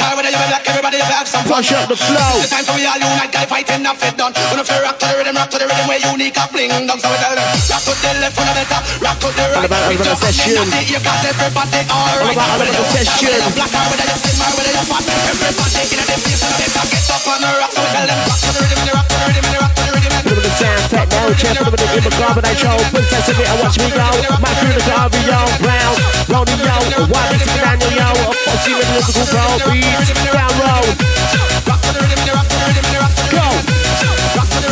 Push 1.51 1.73
up 1.75 1.89
the 1.91 1.97
flow. 1.99 2.31
The 2.39 2.47
time 2.47 2.65
for 2.65 2.79
we 2.79 2.87
all 2.87 2.95
unite, 2.95 3.33
guy 3.35 3.45
fighting 3.45 3.83
and 3.83 3.99
fit 3.99 4.15
done. 4.17 4.31
If 4.33 4.71
you 4.71 4.79
rock 4.87 4.99
to 5.03 5.07
the 5.11 5.15
rhythm, 5.19 5.35
rock 5.35 5.51
to 5.51 5.59
the 5.59 5.67
rhythm, 5.67 5.87
where 5.91 5.99
unique 5.99 6.39
and 6.39 6.51
fling 6.55 6.71
down. 6.87 6.99
So 7.03 7.11
we 7.11 7.19
tell 7.19 7.35
them, 7.35 7.43
rock 7.43 7.83
to 7.83 7.93
the 7.99 8.11
left, 8.23 8.39
one 8.39 8.49
of 8.49 8.55
the 8.55 8.65
top, 8.71 8.83
rock 9.03 9.19
to 9.19 9.29
the 9.35 9.45
right. 9.51 9.89
We 9.91 9.97
just 9.99 10.23
session. 10.23 10.63
in 10.63 10.71
the 10.71 10.81
ear, 10.95 11.01
'cause 11.03 11.25
everybody 11.27 11.83
alright. 11.91 12.39
Whether 12.39 12.71
you 12.71 12.85
session. 12.95 13.35
whether 13.35 13.43
you 13.43 13.53
black 13.59 13.73
whether 13.91 14.07
you 14.07 14.17
slim 14.23 14.39
whether 14.47 14.73
you 14.79 14.85
fat, 14.87 15.05
everybody 15.35 15.83
in 15.91 15.99
the 15.99 16.17
place 16.23 16.43
and 16.47 16.55
they 16.55 16.69
get 16.71 17.11
up 17.11 17.27
on 17.27 17.39
the 17.43 17.51
rock. 17.59 17.71
So 17.75 17.81
we 17.83 17.89
tell 17.99 18.07
them, 18.07 18.19
rock 18.31 18.39
to 18.39 18.51
the 18.55 18.61
rhythm, 18.63 18.79
and 18.79 18.95
rock 18.95 19.07
to 19.11 19.17
the 19.19 19.27
rhythm, 19.27 19.45
and 19.49 19.59
rock 19.59 19.73
to 19.75 19.83
the 19.83 19.91
rhythm. 19.99 20.13
and- 20.15 20.27
Look 20.29 20.39
at 20.39 20.45
the 20.47 20.53
sound, 20.61 20.83
techno, 20.93 21.21
check 21.35 21.57
for 21.59 21.71
the 21.75 21.87
in 21.99 22.03
the 22.07 22.55
show. 22.63 22.77
Princess 22.95 23.27
of 23.29 23.41
it, 23.43 23.49
watch 23.59 23.77
me 23.83 23.89
go. 23.91 24.07
My 24.39 24.53
crew, 24.61 24.73
the 24.77 24.83
Garvey, 24.87 25.21
yo, 25.27 25.41
brown, 25.65 25.95
rolling 26.31 26.63
yo, 26.63 26.77
why 27.11 27.25
be 27.33 27.88
down 27.97 28.15
down 30.33 30.53
road. 30.61 30.93
Rock 31.67 31.81
the 31.81 32.01
and 32.11 32.21
they 32.25 32.33
rock 32.33 32.47
to 32.49 32.57
the 32.69 32.85
Go, 33.33 33.47
rock 34.37 34.49
to 34.49 34.69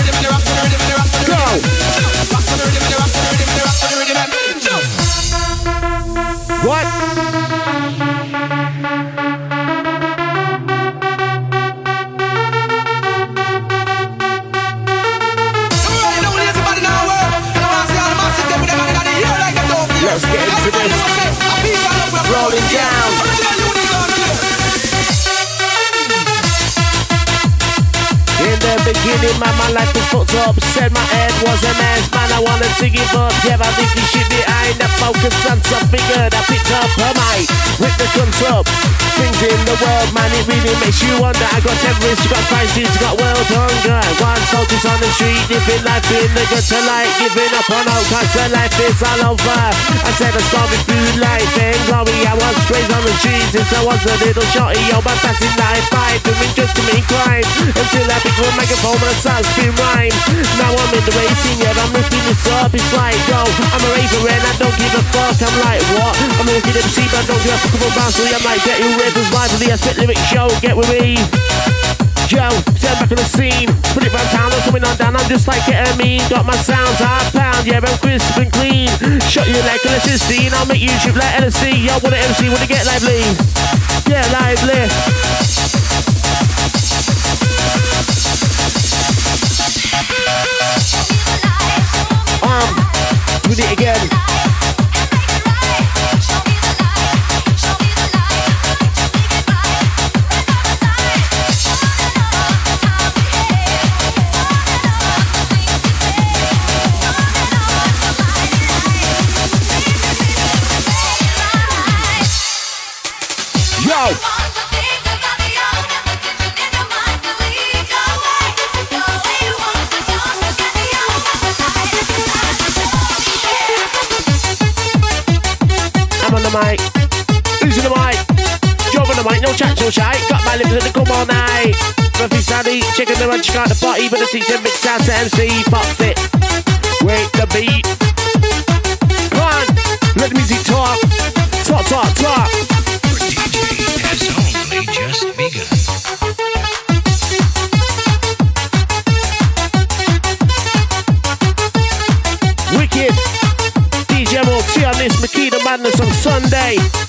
Club 28.77 28.86
beginning, 29.07 29.39
man, 29.39 29.55
my 29.55 29.71
life 29.71 29.95
was 29.95 30.07
fucked 30.11 30.35
up. 30.43 30.59
Said 30.75 30.91
my 30.91 31.07
head 31.15 31.31
was 31.47 31.63
a 31.63 31.73
mess, 31.79 32.11
man. 32.11 32.27
I 32.35 32.43
wanted 32.43 32.75
to 32.83 32.87
give 32.91 33.15
up. 33.15 33.31
Yeah, 33.47 33.55
I 33.55 33.71
think 33.79 33.91
this 33.95 34.11
shit 34.11 34.27
behind 34.27 34.83
the 34.83 34.91
focus 34.99 35.35
and 35.47 35.63
some 35.63 35.87
figured 35.95 36.35
I 36.35 36.43
picked 36.51 36.71
up 36.75 36.91
a 36.99 37.11
mic. 37.15 37.47
With 37.79 37.95
the 38.03 38.07
guns 38.19 38.43
up. 38.51 38.67
Things 39.15 39.41
in 39.47 39.61
the 39.65 39.77
world, 39.81 40.11
man, 40.13 40.29
it 40.35 40.45
really 40.51 40.75
makes 40.83 41.01
you 41.01 41.15
wonder. 41.23 41.47
I 41.55 41.63
got 41.63 41.79
terrorists, 41.81 42.27
you 42.27 42.31
got 42.35 42.45
crises, 42.51 42.85
you 42.85 43.01
got 43.01 43.15
world 43.17 43.49
hunger. 43.49 44.03
One 44.21 44.43
soldiers 44.51 44.85
on 44.85 44.99
the 45.01 45.09
street, 45.15 45.41
living 45.49 45.85
life 45.87 46.05
in 46.11 46.29
the 46.35 46.45
gutter 46.51 46.83
light. 46.85 47.09
Giving 47.23 47.55
up 47.55 47.69
on 47.71 47.87
all 47.87 48.05
cause 48.11 48.33
the 48.35 48.45
life 48.53 48.77
is 48.83 48.99
all 49.07 49.33
over. 49.33 49.63
I 50.03 50.11
said 50.19 50.35
I 50.35 50.43
started 50.51 50.83
through 50.85 51.23
life 51.23 51.55
and 51.57 51.79
glory. 51.87 52.27
I 52.27 52.35
was 52.35 52.59
raised 52.69 52.93
on 52.93 53.03
the 53.07 53.15
streets 53.23 53.55
since 53.55 53.71
I 53.73 53.81
was 53.87 54.03
a 54.05 54.15
little 54.21 54.45
shorty. 54.53 54.83
Yo, 54.91 54.99
my 55.01 55.15
passing 55.23 55.55
life, 55.57 55.89
I 55.95 56.19
doing 56.27 56.53
just 56.59 56.75
to 56.77 56.83
make 56.91 57.07
crime. 57.09 57.47
Until 57.57 58.05
I 58.11 58.17
up 58.77 58.85
a 58.85 58.96
microphone 58.97 59.13
and 59.13 59.21
start 59.21 59.45
spin 59.45 59.73
rhyme. 59.77 60.15
Now 60.57 60.73
I'm 60.73 60.93
in 60.95 61.05
the 61.05 61.15
racing, 61.17 61.59
yeah, 61.61 61.77
I'm 61.77 61.93
lifting 61.93 62.25
this 62.25 62.45
up. 62.61 62.73
It's 62.73 62.93
like, 62.97 63.17
yo, 63.29 63.45
I'm 63.45 63.83
a 63.83 63.91
raver 63.93 64.29
and 64.29 64.43
I 64.43 64.53
don't 64.57 64.77
give 64.77 64.95
a 64.97 65.03
fuck. 65.13 65.37
I'm 65.41 65.57
like, 65.65 65.83
what? 65.97 66.15
I'm 66.41 66.49
a 66.49 66.53
wicked 66.57 66.77
MC, 66.77 67.05
but 67.13 67.21
I 67.21 67.27
don't 67.29 67.43
give 67.45 67.53
a 67.53 67.59
fuck 67.61 67.75
about 67.77 67.93
bounce. 67.97 68.17
I'm 68.21 68.45
like, 68.45 68.63
get 68.65 68.79
your 68.81 68.95
rivers 68.97 69.29
lively. 69.33 69.69
the 69.69 69.77
spit 69.77 69.97
lyric 69.99 70.21
show, 70.29 70.49
get 70.61 70.77
with 70.77 70.89
me. 70.89 71.21
Yo, 72.27 72.51
stand 72.75 72.99
back 72.99 73.11
on 73.13 73.21
the 73.21 73.29
scene. 73.29 73.69
Put 73.95 74.03
it 74.03 74.13
round 74.13 74.31
town, 74.35 74.51
I'm 74.51 74.63
coming 74.67 74.85
on 74.85 74.97
down. 74.97 75.17
I'm 75.17 75.29
just 75.29 75.47
like 75.47 75.63
ketamine. 75.63 76.25
Got 76.29 76.45
my 76.47 76.57
sounds 76.57 76.99
hard 76.99 77.27
pound, 77.33 77.67
yeah, 77.67 77.81
I'm 77.81 77.99
crisp 78.03 78.37
and 78.37 78.51
clean. 78.51 78.89
Shot 79.31 79.47
you 79.47 79.61
like 79.63 79.85
electricity, 79.85 80.47
and 80.47 80.55
I'll 80.57 80.67
make 80.67 80.83
you 80.83 80.93
trip 81.05 81.17
like 81.17 81.37
LSD. 81.43 81.87
Yo, 81.87 81.95
wanna 82.03 82.19
MC, 82.19 82.49
wanna 82.51 82.67
get 82.67 82.85
lively. 82.87 83.23
Get 84.09 84.27
lively. 84.33 85.66
It 93.59 93.73
again. 93.73 94.36
My 130.57 130.63
lips 130.63 130.73
in 130.73 130.89
the 130.89 130.93
come 130.95 131.13
all 131.13 131.27
night. 131.27 131.77
Ruffy 132.17 132.41
Sandy, 132.41 132.81
chicken 132.97 133.19
the 133.19 133.27
lunch, 133.27 133.53
got 133.53 133.69
the 133.69 133.77
party, 133.77 134.09
but 134.09 134.21
the 134.21 134.27
teacher 134.33 134.59
mix 134.63 134.81
sound 134.81 135.05
to 135.05 135.13
MC, 135.13 135.53
pops 135.69 136.01
it. 136.01 136.17
Wait 137.05 137.29
the 137.37 137.45
beat. 137.53 137.85
Come 139.37 139.45
on, 139.45 139.69
let 140.17 140.33
the 140.33 140.37
music 140.41 140.65
talk. 140.65 140.97
Talk, 141.69 141.85
talk, 141.93 142.09
talk. 142.17 142.49
Your 143.37 143.53
DJ 143.53 144.01
has 144.01 144.33
only 144.33 144.81
just 144.97 145.29
begun. 145.37 145.69
Wicked. 152.81 153.13
DJ 154.09 154.41
Ammo 154.41 154.57
T 154.73 154.89
on 154.89 154.97
this 154.97 155.21
Makita 155.21 155.63
Madness 155.63 156.01
on 156.01 156.11
Sunday. 156.13 157.06